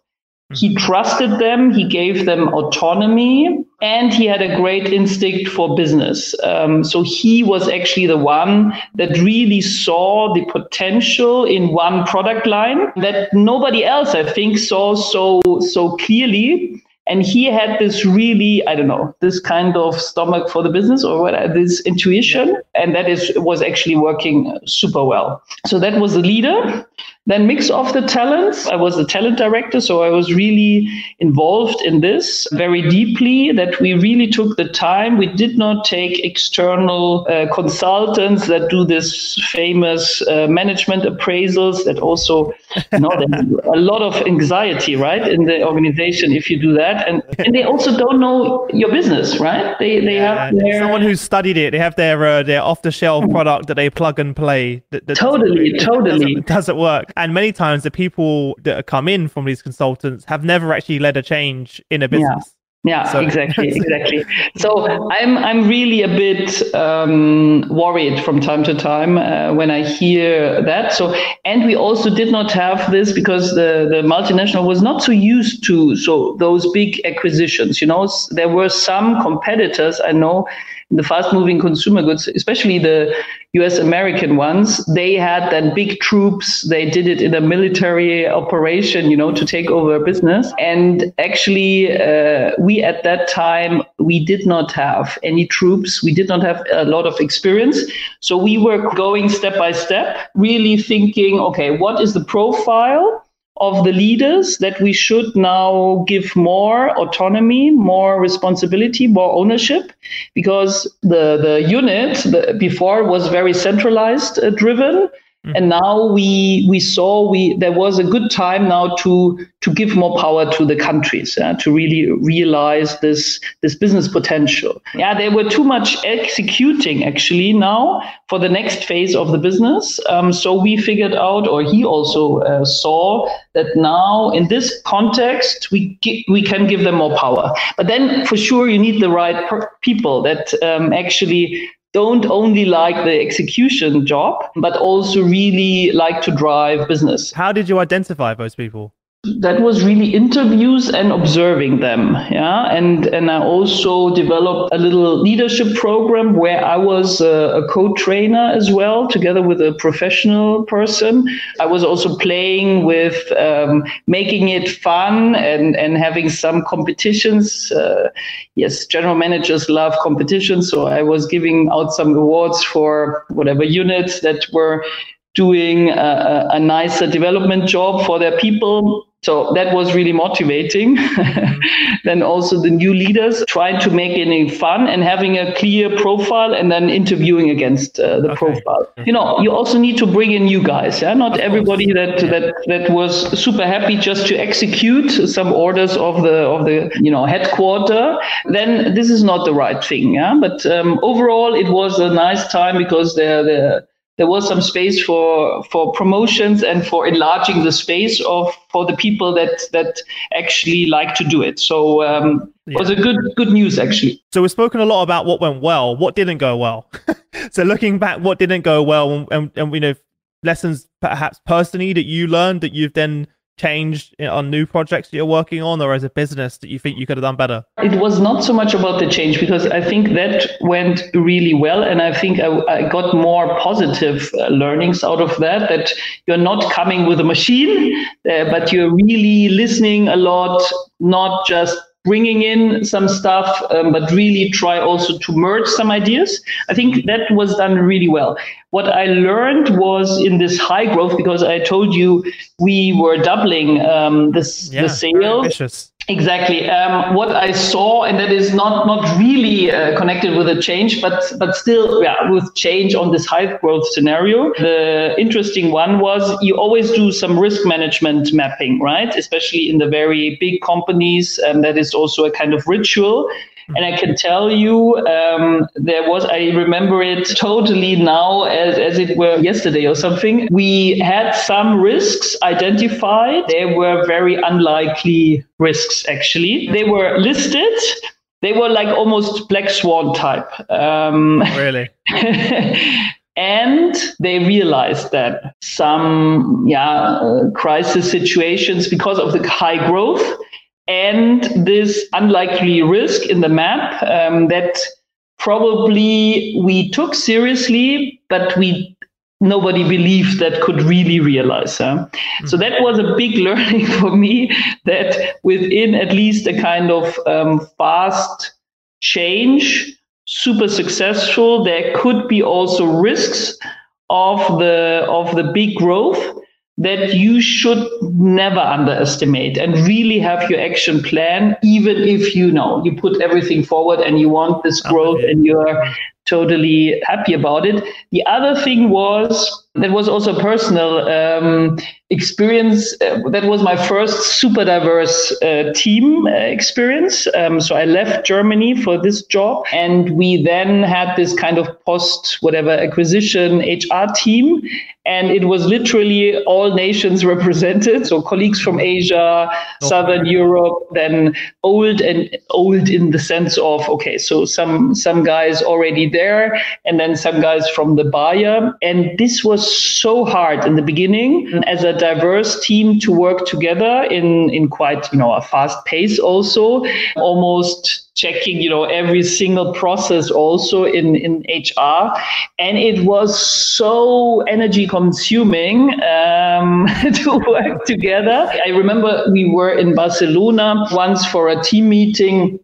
He 0.54 0.70
mm-hmm. 0.70 0.86
trusted 0.86 1.40
them, 1.40 1.72
he 1.72 1.86
gave 1.86 2.26
them 2.26 2.48
autonomy, 2.54 3.66
and 3.82 4.14
he 4.14 4.26
had 4.26 4.42
a 4.42 4.56
great 4.56 4.88
instinct 4.94 5.50
for 5.50 5.76
business. 5.76 6.34
Um, 6.42 6.86
so 6.86 7.04
he 7.04 7.44
was 7.44 7.68
actually 7.68 8.08
the 8.08 8.18
one 8.18 8.74
that 8.96 9.10
really 9.18 9.60
saw 9.60 10.34
the 10.34 10.46
potential 10.46 11.44
in 11.44 11.74
one 11.74 12.06
product 12.06 12.48
line 12.48 12.94
that 12.96 13.34
nobody 13.34 13.84
else, 13.84 14.16
I 14.16 14.24
think, 14.24 14.58
saw 14.58 14.96
so 14.96 15.42
so 15.60 15.98
clearly. 15.98 16.82
And 17.10 17.24
he 17.24 17.46
had 17.46 17.80
this 17.80 18.06
really, 18.06 18.66
I 18.68 18.76
don't 18.76 18.88
know, 18.88 19.16
this 19.22 19.40
kind 19.40 19.78
of 19.78 20.00
stomach 20.00 20.50
for 20.50 20.62
the 20.62 20.70
business 20.70 21.06
or 21.06 21.22
what, 21.22 21.54
this 21.54 21.80
intuition, 21.82 22.58
and 22.74 22.94
that 22.96 23.10
is 23.10 23.32
was 23.36 23.62
actually 23.62 23.96
working 23.96 24.58
super 24.66 25.04
well. 25.04 25.42
So 25.66 25.80
that 25.80 26.02
was 26.02 26.14
the 26.14 26.22
leader. 26.22 26.86
Then 27.28 27.46
mix 27.46 27.70
of 27.70 27.92
the 27.92 28.02
talents. 28.02 28.68
I 28.68 28.78
was 28.78 28.96
the 28.96 29.06
talent 29.06 29.38
director, 29.38 29.82
so 29.82 30.02
I 30.02 30.10
was 30.10 30.34
really 30.34 30.88
involved 31.20 31.82
in 31.82 32.00
this 32.00 32.48
very 32.54 32.82
deeply. 32.90 33.52
That 33.52 33.82
we 33.82 33.94
really 33.94 34.28
took 34.28 34.56
the 34.56 34.70
time. 34.70 35.18
We 35.18 35.28
did 35.28 35.58
not 35.58 35.84
take 35.84 36.24
external 36.24 37.28
uh, 37.30 37.54
consultants 37.54 38.48
that 38.48 38.70
do 38.70 38.86
this 38.86 39.36
famous 39.52 40.22
uh, 40.22 40.48
management 40.48 41.04
appraisals. 41.04 41.84
That 41.84 42.00
also, 42.00 42.54
you 42.94 43.00
know, 43.00 43.12
a 43.12 43.78
lot 43.78 44.02
of 44.02 44.16
anxiety, 44.26 44.96
right, 44.96 45.28
in 45.28 45.44
the 45.44 45.64
organization 45.68 46.32
if 46.32 46.50
you 46.50 46.58
do 46.58 46.74
that, 46.76 47.10
and 47.10 47.22
and 47.40 47.54
they 47.54 47.64
also 47.64 47.98
don't 47.98 48.22
know 48.22 48.70
your 48.72 48.90
business, 48.90 49.38
right? 49.38 49.78
They 49.80 50.00
they 50.00 50.16
yeah, 50.16 50.46
have 50.46 50.58
their... 50.58 50.80
someone 50.80 51.02
who's 51.02 51.20
studied 51.20 51.58
it. 51.58 51.72
They 51.72 51.80
have 51.80 51.98
their 51.98 52.26
uh, 52.26 52.44
their 52.44 52.62
off 52.62 52.84
the 52.84 52.92
shelf 52.92 53.30
product 53.30 53.68
that 53.68 53.76
they 53.76 53.90
plug 53.90 54.18
and 54.18 54.34
play. 54.34 54.82
That, 54.92 55.08
that 55.08 55.18
totally, 55.18 55.74
doesn't, 55.74 55.94
totally 55.94 56.36
doesn't, 56.36 56.48
doesn't 56.48 56.78
work. 56.78 57.12
And 57.18 57.34
many 57.34 57.52
times 57.52 57.84
the 57.84 57.92
people 57.92 58.56
that 58.62 58.86
come 58.86 59.08
in 59.08 59.28
from 59.28 59.46
these 59.46 59.62
consultants 59.62 60.26
have 60.26 60.44
never 60.44 60.74
actually 60.74 61.00
led 61.00 61.18
a 61.18 61.22
change 61.22 61.82
in 61.90 62.04
a 62.04 62.08
business. 62.08 62.46
Yeah. 62.46 62.54
Yeah, 62.84 63.04
so. 63.12 63.20
exactly, 63.20 63.68
exactly. 63.76 64.24
So 64.56 64.88
I'm 65.12 65.38
I'm 65.38 65.68
really 65.68 66.04
a 66.04 66.08
bit 66.08 66.74
um, 66.74 67.66
worried 67.70 68.24
from 68.24 68.40
time 68.40 68.64
to 68.64 68.74
time 68.74 69.18
uh, 69.18 69.54
when 69.54 69.70
I 69.70 69.84
hear 69.84 70.62
that. 70.62 70.94
So 70.94 71.14
and 71.44 71.66
we 71.66 71.76
also 71.76 72.14
did 72.14 72.32
not 72.32 72.50
have 72.52 72.90
this 72.90 73.12
because 73.12 73.56
the 73.56 73.88
the 73.90 74.08
multinational 74.08 74.66
was 74.66 74.82
not 74.82 75.04
so 75.04 75.12
used 75.12 75.66
to 75.66 75.98
so 75.98 76.38
those 76.40 76.72
big 76.72 77.02
acquisitions. 77.04 77.82
You 77.82 77.88
know, 77.88 78.08
there 78.32 78.50
were 78.50 78.70
some 78.70 79.22
competitors 79.22 80.00
I 80.00 80.14
know 80.14 80.48
in 80.90 80.96
the 80.96 81.04
fast 81.04 81.34
moving 81.34 81.60
consumer 81.60 82.02
goods, 82.02 82.30
especially 82.30 82.80
the 82.80 83.14
US 83.54 83.78
American 83.78 84.38
ones, 84.38 84.86
they 84.86 85.16
had 85.16 85.52
then 85.52 85.74
big 85.76 86.00
troops. 86.00 86.68
They 86.70 86.90
did 86.90 87.08
it 87.08 87.22
in 87.22 87.34
a 87.34 87.42
military 87.42 88.26
operation, 88.28 89.12
you 89.12 89.18
know, 89.18 89.34
to 89.34 89.46
take 89.46 89.70
over 89.70 89.96
a 89.96 90.00
business. 90.00 90.52
And 90.60 91.12
actually, 91.18 91.92
uh, 91.92 92.52
we 92.58 92.84
at 92.84 93.04
that 93.04 93.28
time, 93.28 93.84
we 94.00 94.24
did 94.24 94.46
not 94.46 94.72
have 94.72 95.18
any 95.24 95.46
troops. 95.46 96.02
We 96.02 96.14
did 96.14 96.30
not 96.30 96.42
have 96.42 96.64
a 96.72 96.86
lot 96.86 97.06
of 97.06 97.20
experience. 97.20 97.80
So 98.22 98.38
we 98.38 98.58
were 98.58 98.78
going 98.96 99.28
step 99.28 99.58
by 99.58 99.74
step, 99.74 100.30
really 100.36 100.78
thinking, 100.78 101.40
okay, 101.40 101.78
what 101.78 102.02
is 102.02 102.14
the 102.14 102.24
profile? 102.24 103.27
Of 103.60 103.84
the 103.84 103.92
leaders 103.92 104.58
that 104.60 104.80
we 104.82 104.94
should 104.94 105.36
now 105.36 106.04
give 106.08 106.36
more 106.36 106.98
autonomy, 106.98 107.72
more 107.72 108.20
responsibility, 108.20 109.08
more 109.08 109.34
ownership, 109.34 109.92
because 110.34 110.84
the 111.02 111.38
the 111.38 111.66
unit 111.68 112.18
the, 112.24 112.56
before 112.60 113.04
was 113.04 113.28
very 113.30 113.54
centralized 113.54 114.40
uh, 114.40 114.50
driven. 114.52 115.10
Mm-hmm. 115.46 115.56
And 115.56 115.70
now 115.70 116.08
we 116.08 116.66
we 116.68 116.80
saw 116.80 117.30
we 117.30 117.56
there 117.58 117.72
was 117.72 118.00
a 118.00 118.04
good 118.04 118.32
time 118.32 118.68
now 118.68 118.96
to 118.96 119.46
to 119.62 119.74
give 119.74 119.96
more 119.96 120.18
power 120.20 120.52
to 120.52 120.66
the 120.66 120.76
countries 120.76 121.38
uh, 121.38 121.54
to 121.56 121.72
really 121.72 122.12
realize 122.12 123.00
this 123.00 123.40
this 123.62 123.76
business 123.76 124.08
potential. 124.08 124.82
Yeah, 124.96 125.16
they 125.16 125.30
were 125.30 125.48
too 125.48 125.64
much 125.64 125.96
executing 126.04 127.04
actually 127.04 127.54
now 127.54 128.02
for 128.30 128.40
the 128.40 128.50
next 128.50 128.84
phase 128.84 129.16
of 129.16 129.32
the 129.32 129.38
business. 129.38 130.00
Um, 130.10 130.34
so 130.34 130.60
we 130.60 130.76
figured 130.76 131.14
out, 131.14 131.48
or 131.48 131.62
he 131.62 131.86
also 131.86 132.40
uh, 132.40 132.66
saw 132.66 133.30
that 133.54 133.76
now 133.76 134.32
in 134.32 134.48
this 134.48 134.82
context 134.86 135.72
we 135.72 136.00
we 136.28 136.42
can 136.42 136.68
give 136.68 136.82
them 136.82 136.96
more 136.96 137.16
power. 137.16 137.54
But 137.78 137.88
then 137.88 138.26
for 138.26 138.38
sure 138.38 138.68
you 138.68 138.80
need 138.80 139.02
the 139.02 139.10
right 139.10 139.48
per- 139.48 139.70
people 139.82 140.24
that 140.24 140.52
um, 140.64 140.94
actually 140.94 141.70
don't 141.94 142.26
only 142.26 142.66
like 142.66 142.96
the 143.06 143.20
execution 143.20 144.06
job, 144.06 144.44
but 144.56 144.76
also 144.78 145.24
really 145.24 145.92
like 145.94 146.22
to 146.22 146.32
drive 146.32 146.88
business. 146.88 147.32
How 147.32 147.52
did 147.52 147.70
you 147.70 147.80
identify 147.80 148.34
those 148.34 148.56
people? 148.56 148.94
That 149.40 149.62
was 149.62 149.84
really 149.84 150.14
interviews 150.14 150.90
and 150.90 151.12
observing 151.12 151.80
them 151.80 152.16
yeah? 152.32 152.66
And 152.72 153.08
and 153.08 153.30
i 153.30 153.40
also 153.40 154.16
developed 154.16 154.74
a 154.74 154.78
little 154.78 155.20
leadership 155.20 155.76
program 155.76 156.36
where 156.36 156.64
i 156.64 156.78
was 156.78 157.20
a, 157.20 157.62
a, 157.62 157.68
co-trainer 157.68 158.52
as 158.56 158.72
well 158.72 159.08
together 159.08 159.42
with 159.42 159.62
a 159.62 159.74
professional 159.74 160.64
person. 160.64 161.28
I 161.60 161.66
was 161.66 161.84
also 161.84 162.18
playing 162.18 162.86
with 162.86 163.32
um, 163.34 163.84
making 164.08 164.50
it 164.50 164.70
fun 164.70 165.36
and 165.36 165.76
and 165.76 165.98
having 165.98 166.30
some 166.30 166.64
competitions. 166.64 167.72
Uh, 167.72 168.10
yes 168.56 168.86
general 168.86 169.16
managers 169.16 169.70
love 169.70 169.94
competitions 170.02 170.70
so 170.70 170.88
i 170.88 171.02
was 171.02 171.26
giving 171.26 171.70
out 171.72 171.92
some 171.94 172.16
awards 172.16 172.64
for 172.64 173.24
whatever 173.30 173.64
units 173.64 174.22
that 174.22 174.46
were 174.54 174.84
doing 175.38 175.90
a, 175.92 176.48
a, 176.52 176.60
nicer 176.60 177.06
development 177.06 177.70
job 177.70 178.04
for 178.08 178.18
their 178.18 178.36
people 178.40 179.08
so 179.24 179.52
that 179.56 179.74
was 179.74 179.94
really 179.96 180.14
motivating. 180.14 180.96
then 182.04 182.22
also 182.22 182.62
the 182.62 182.70
new 182.70 182.94
leaders 182.94 183.44
trying 183.48 183.80
to 183.82 183.90
make 183.90 184.16
it 184.16 184.52
fun 184.54 184.88
and 184.88 185.04
having 185.04 185.38
a 185.38 185.54
clear 185.56 185.94
profile 185.98 186.54
and 186.54 186.72
then 186.72 186.90
interviewing 186.90 187.50
against 187.50 188.00
uh, 188.00 188.22
the 188.22 188.30
okay. 188.30 188.38
profile. 188.38 188.88
You 189.06 189.12
know, 189.12 189.40
you 189.42 189.52
also 189.52 189.80
need 189.80 189.98
to 189.98 190.06
bring 190.06 190.32
in 190.32 190.46
new 190.46 190.64
guys. 190.64 191.02
Yeah, 191.02 191.14
not 191.16 191.40
everybody 191.40 191.92
that 191.94 192.20
that 192.34 192.54
that 192.68 192.90
was 192.92 193.14
super 193.38 193.66
happy 193.66 193.98
just 193.98 194.28
to 194.28 194.36
execute 194.36 195.10
some 195.28 195.52
orders 195.52 195.98
of 195.98 196.22
the 196.22 196.38
of 196.56 196.66
the 196.66 196.92
you 197.02 197.12
know 197.12 197.26
headquarter. 197.26 198.18
Then 198.46 198.94
this 198.94 199.10
is 199.10 199.24
not 199.24 199.46
the 199.46 199.54
right 199.54 199.84
thing. 199.84 200.14
Yeah, 200.14 200.36
but 200.40 200.66
um, 200.68 201.00
overall 201.02 201.56
it 201.56 201.70
was 201.70 202.00
a 202.00 202.14
nice 202.14 202.48
time 202.52 202.78
because 202.78 203.16
they're 203.16 203.44
they're 203.44 203.88
there 204.18 204.28
was 204.28 204.48
some 204.48 204.62
space 204.62 205.02
for 205.04 205.64
for 205.66 205.92
promotions 205.94 206.64
and 206.64 206.86
for 206.86 207.08
enlarging 207.08 207.64
the 207.64 207.72
space 207.72 208.20
of 208.26 208.54
for 208.72 208.86
the 208.86 208.96
people 208.96 209.34
that 209.34 209.62
that 209.72 210.00
actually 210.34 210.88
like 210.88 211.14
to 211.16 211.24
do 211.24 211.42
it. 211.42 211.60
So 211.60 212.04
um, 212.04 212.52
yeah. 212.66 212.74
it 212.74 212.80
was 212.80 212.90
a 212.90 212.96
good 212.96 213.18
good 213.36 213.50
news 213.50 213.78
actually. 213.78 214.22
So 214.34 214.42
we've 214.42 214.52
spoken 214.52 214.82
a 214.82 214.86
lot 214.86 215.04
about 215.04 215.26
what 215.26 215.40
went 215.40 215.62
well. 215.62 215.96
What 215.96 216.16
didn't 216.16 216.40
go 216.40 216.58
well? 216.58 216.90
so 217.52 217.64
looking 217.64 218.00
back, 218.00 218.20
what 218.20 218.40
didn't 218.40 218.62
go 218.62 218.82
well, 218.82 219.12
and, 219.14 219.28
and, 219.32 219.52
and 219.56 219.74
you 219.74 219.80
know 219.80 219.94
lessons 220.44 220.88
perhaps 221.02 221.40
personally 221.46 221.94
that 221.94 222.06
you 222.06 222.28
learned 222.28 222.62
that 222.62 222.74
you've 222.74 222.94
then 222.94 223.28
changed 223.58 224.20
on 224.22 224.50
new 224.50 224.66
projects 224.66 225.10
that 225.10 225.18
you're 225.18 225.26
working 225.26 225.62
on 225.62 225.82
or 225.82 225.94
as 225.94 226.04
a 226.04 226.10
business 226.10 226.58
that 226.60 226.70
you 226.70 226.80
think 226.80 226.98
you 226.98 227.06
could 227.06 227.18
have 227.18 227.24
done 227.24 227.36
better? 227.36 227.66
It 227.80 228.00
was 228.00 228.20
not 228.20 228.44
so 228.44 228.54
much 228.54 228.74
about 228.74 229.00
the 229.00 229.10
change 229.10 229.40
because 229.40 229.66
I 229.68 229.82
think 229.82 230.10
that 230.14 230.50
went 230.62 231.02
really 231.14 231.54
well. 231.54 231.84
And 231.84 232.02
I 232.02 232.14
think 232.14 232.40
I, 232.40 232.60
I 232.68 232.90
got 232.90 233.14
more 233.14 233.60
positive 233.60 234.32
uh, 234.36 234.48
learnings 234.48 235.04
out 235.04 235.22
of 235.22 235.36
that, 235.38 235.70
that 235.70 235.92
you're 236.28 236.38
not 236.38 236.72
coming 236.72 237.06
with 237.06 237.20
a 237.20 237.24
machine, 237.24 238.06
uh, 238.30 238.46
but 238.46 238.72
you're 238.72 238.94
really 238.94 239.50
listening 239.50 240.08
a 240.08 240.16
lot, 240.16 240.62
not 241.00 241.46
just 241.48 241.78
bringing 242.08 242.42
in 242.42 242.84
some 242.84 243.08
stuff, 243.08 243.48
um, 243.70 243.92
but 243.92 244.10
really 244.12 244.50
try 244.50 244.80
also 244.80 245.18
to 245.20 245.32
merge 245.34 245.68
some 245.68 245.92
ideas. 245.92 246.42
I 246.70 246.74
think 246.74 247.06
that 247.06 247.30
was 247.32 247.56
done 247.56 247.76
really 247.92 248.08
well. 248.08 248.38
What 248.72 248.88
I 248.88 249.06
learned 249.06 249.78
was 249.78 250.08
in 250.28 250.40
this 250.40 250.58
high 250.58 250.88
growth, 250.94 251.16
because 251.18 251.44
I 251.44 251.60
told 251.60 251.94
you 251.94 252.24
we 252.60 252.94
were 253.02 253.18
doubling 253.18 253.70
um, 253.86 254.32
this, 254.32 254.70
yeah, 254.72 254.84
the 254.84 254.90
sales. 254.90 255.92
Exactly. 256.10 256.70
Um, 256.70 257.16
what 257.16 257.36
I 257.36 257.52
saw, 257.52 258.04
and 258.06 258.18
that 258.18 258.32
is 258.32 258.54
not 258.54 258.88
not 258.88 259.20
really 259.20 259.70
uh, 259.70 259.98
connected 259.98 260.38
with 260.38 260.48
a 260.48 260.62
change, 260.62 261.02
but 261.02 261.22
but 261.38 261.54
still, 261.54 262.02
yeah, 262.02 262.32
with 262.32 262.56
change 262.56 262.96
on 262.96 263.12
this 263.12 263.26
high 263.26 263.58
growth 263.58 263.86
scenario. 263.90 264.54
The 264.58 265.16
interesting 265.18 265.72
one 265.72 266.00
was 266.00 266.24
you 266.42 266.56
always 266.56 266.92
do 266.92 267.12
some 267.12 267.38
risk 267.38 267.68
management 267.68 268.32
mapping, 268.32 268.80
right? 268.80 269.14
Especially 269.18 269.70
in 269.70 269.80
the 269.80 269.88
very 269.88 270.38
big 270.40 270.62
companies, 270.62 271.40
and 271.40 271.62
that 271.66 271.78
is 271.78 271.94
also 271.94 272.24
a 272.24 272.32
kind 272.32 272.54
of 272.54 272.66
ritual. 272.68 273.30
And 273.76 273.86
I 273.86 273.98
can 273.98 274.16
tell 274.16 274.50
you, 274.50 274.96
um, 275.08 275.68
there 275.76 276.10
was, 276.10 276.26
I 276.26 276.52
remember 276.56 277.02
it 277.02 277.36
totally 277.38 277.96
now 277.96 278.44
as, 278.44 278.78
as 278.78 278.98
it 278.98 279.18
were 279.18 279.38
yesterday 279.38 279.86
or 279.86 279.96
something. 279.96 280.48
We 280.52 281.00
had 281.00 281.32
some 281.34 281.80
risks 281.80 282.38
identified. 282.44 283.44
They 283.50 283.66
were 283.66 284.06
very 284.08 284.36
unlikely 284.36 285.46
risks, 285.60 286.06
actually. 286.08 286.70
They 286.72 286.86
were 286.86 287.18
listed. 287.20 287.78
They 288.42 288.54
were 288.54 288.70
like 288.70 288.88
almost 288.88 289.50
black 289.50 289.70
swan 289.70 290.14
type. 290.14 290.50
Um, 290.70 291.42
really? 291.58 291.90
and 293.38 293.96
they 294.20 294.40
realized 294.40 295.12
that 295.12 295.56
some 295.62 296.66
yeah 296.68 297.20
uh, 297.20 297.52
crisis 297.52 298.10
situations 298.10 298.88
because 298.88 299.20
of 299.20 299.32
the 299.32 299.48
high 299.48 299.88
growth 299.88 300.24
and 300.88 301.44
this 301.66 302.06
unlikely 302.14 302.82
risk 302.82 303.28
in 303.28 303.42
the 303.42 303.50
map 303.50 304.02
um, 304.04 304.48
that 304.48 304.78
probably 305.38 306.60
we 306.64 306.90
took 306.92 307.14
seriously, 307.14 308.22
but 308.30 308.56
we 308.58 308.96
nobody 309.40 309.84
believed 309.84 310.40
that 310.40 310.62
could 310.62 310.82
really 310.82 311.20
realize. 311.20 311.78
Huh? 311.78 312.08
Mm-hmm. 312.12 312.48
So 312.48 312.58
that 312.58 312.82
was 312.82 313.00
a 313.00 313.16
big 313.16 313.38
learning 313.48 313.86
for 313.86 314.16
me 314.16 314.52
that 314.86 315.36
within 315.44 315.96
at 315.96 316.12
least 316.12 316.48
a 316.48 316.60
kind 316.60 316.92
of 316.92 317.18
um, 317.28 317.68
fast 317.78 318.54
change, 319.02 319.96
super 320.26 320.68
successful, 320.68 321.64
there 321.64 321.94
could 321.96 322.28
be 322.28 322.42
also 322.42 322.86
risks 322.86 323.58
of 324.10 324.40
the 324.60 325.06
of 325.10 325.36
the 325.36 325.44
big 325.44 325.76
growth 325.76 326.18
that 326.78 327.16
you 327.16 327.42
should 327.42 327.88
never 328.04 328.60
underestimate 328.60 329.58
and 329.58 329.74
really 329.88 330.20
have 330.20 330.50
your 330.50 330.60
action 330.60 331.02
plan, 331.02 331.58
even 331.64 331.98
if 331.98 332.36
you 332.36 332.52
know 332.52 332.84
you 332.84 332.96
put 332.96 333.20
everything 333.22 333.64
forward 333.64 334.00
and 334.00 334.20
you 334.20 334.30
want 334.30 334.64
this 334.64 334.82
growth 334.82 335.24
and 335.24 335.44
you're 335.44 335.84
totally 336.26 337.02
happy 337.06 337.34
about 337.34 337.66
it. 337.66 337.84
The 338.12 338.26
other 338.26 338.60
thing 338.62 338.90
was 338.90 339.67
that 339.82 339.92
was 339.92 340.08
also 340.08 340.40
personal 340.40 341.08
um, 341.08 341.78
experience. 342.10 342.94
Uh, 343.02 343.22
that 343.32 343.46
was 343.46 343.62
my 343.62 343.76
first 343.76 344.40
super 344.40 344.64
diverse 344.64 345.36
uh, 345.42 345.72
team 345.76 346.26
uh, 346.26 346.32
experience. 346.32 347.28
Um, 347.36 347.60
so 347.60 347.76
I 347.76 347.86
left 347.86 348.26
Germany 348.26 348.82
for 348.82 349.02
this 349.02 349.22
job, 349.24 349.66
and 349.72 350.12
we 350.12 350.42
then 350.42 350.84
had 350.84 351.16
this 351.16 351.34
kind 351.34 351.58
of 351.58 351.68
post 351.86 352.38
whatever 352.42 352.72
acquisition 352.72 353.60
HR 353.60 354.12
team, 354.16 354.62
and 355.06 355.32
it 355.32 355.46
was 355.46 355.66
literally 355.66 356.38
all 356.44 356.74
nations 356.74 357.26
represented. 357.34 358.08
So 358.08 358.22
colleagues 358.22 358.62
from 358.62 358.80
Asia, 358.80 359.50
okay. 359.50 359.88
Southern 359.88 360.26
Europe, 360.26 360.88
then 360.92 361.36
old 361.64 362.02
and 362.02 362.38
old 362.52 362.90
in 362.90 363.12
the 363.12 363.20
sense 363.20 363.58
of 363.58 363.88
okay, 363.90 364.18
so 364.18 364.46
some 364.46 364.96
some 364.96 365.24
guys 365.24 365.62
already 365.62 366.10
there, 366.10 366.58
and 366.86 367.00
then 367.00 367.16
some 367.16 367.42
guys 367.42 367.70
from 367.72 367.96
the 367.96 368.06
buyer, 368.06 368.74
and 368.82 369.18
this 369.18 369.44
was 369.44 369.67
so 369.68 370.26
hard 370.26 370.66
in 370.66 370.76
the 370.76 370.82
beginning 370.82 371.64
as 371.66 371.84
a 371.84 371.94
diverse 371.94 372.60
team 372.66 373.00
to 373.00 373.12
work 373.12 373.46
together 373.46 374.04
in, 374.10 374.50
in 374.50 374.70
quite, 374.70 375.12
you 375.12 375.20
know, 375.20 375.34
a 375.34 375.42
fast 375.42 375.84
pace 375.86 376.20
also, 376.20 376.84
almost 377.16 378.08
checking, 378.16 378.60
you 378.60 378.70
know, 378.70 378.84
every 378.86 379.22
single 379.22 379.74
process 379.74 380.32
also 380.32 380.84
in, 380.84 381.16
in 381.16 381.46
HR. 381.48 382.12
And 382.58 382.78
it 382.78 383.06
was 383.06 383.40
so 383.40 384.42
energy 384.42 384.88
consuming 384.88 385.94
um, 386.04 386.88
to 387.14 387.42
work 387.48 387.86
together. 387.86 388.52
I 388.66 388.70
remember 388.70 389.26
we 389.32 389.50
were 389.50 389.72
in 389.72 389.94
Barcelona 389.94 390.86
once 390.92 391.26
for 391.28 391.50
a 391.50 391.62
team 391.62 391.90
meeting 391.90 392.60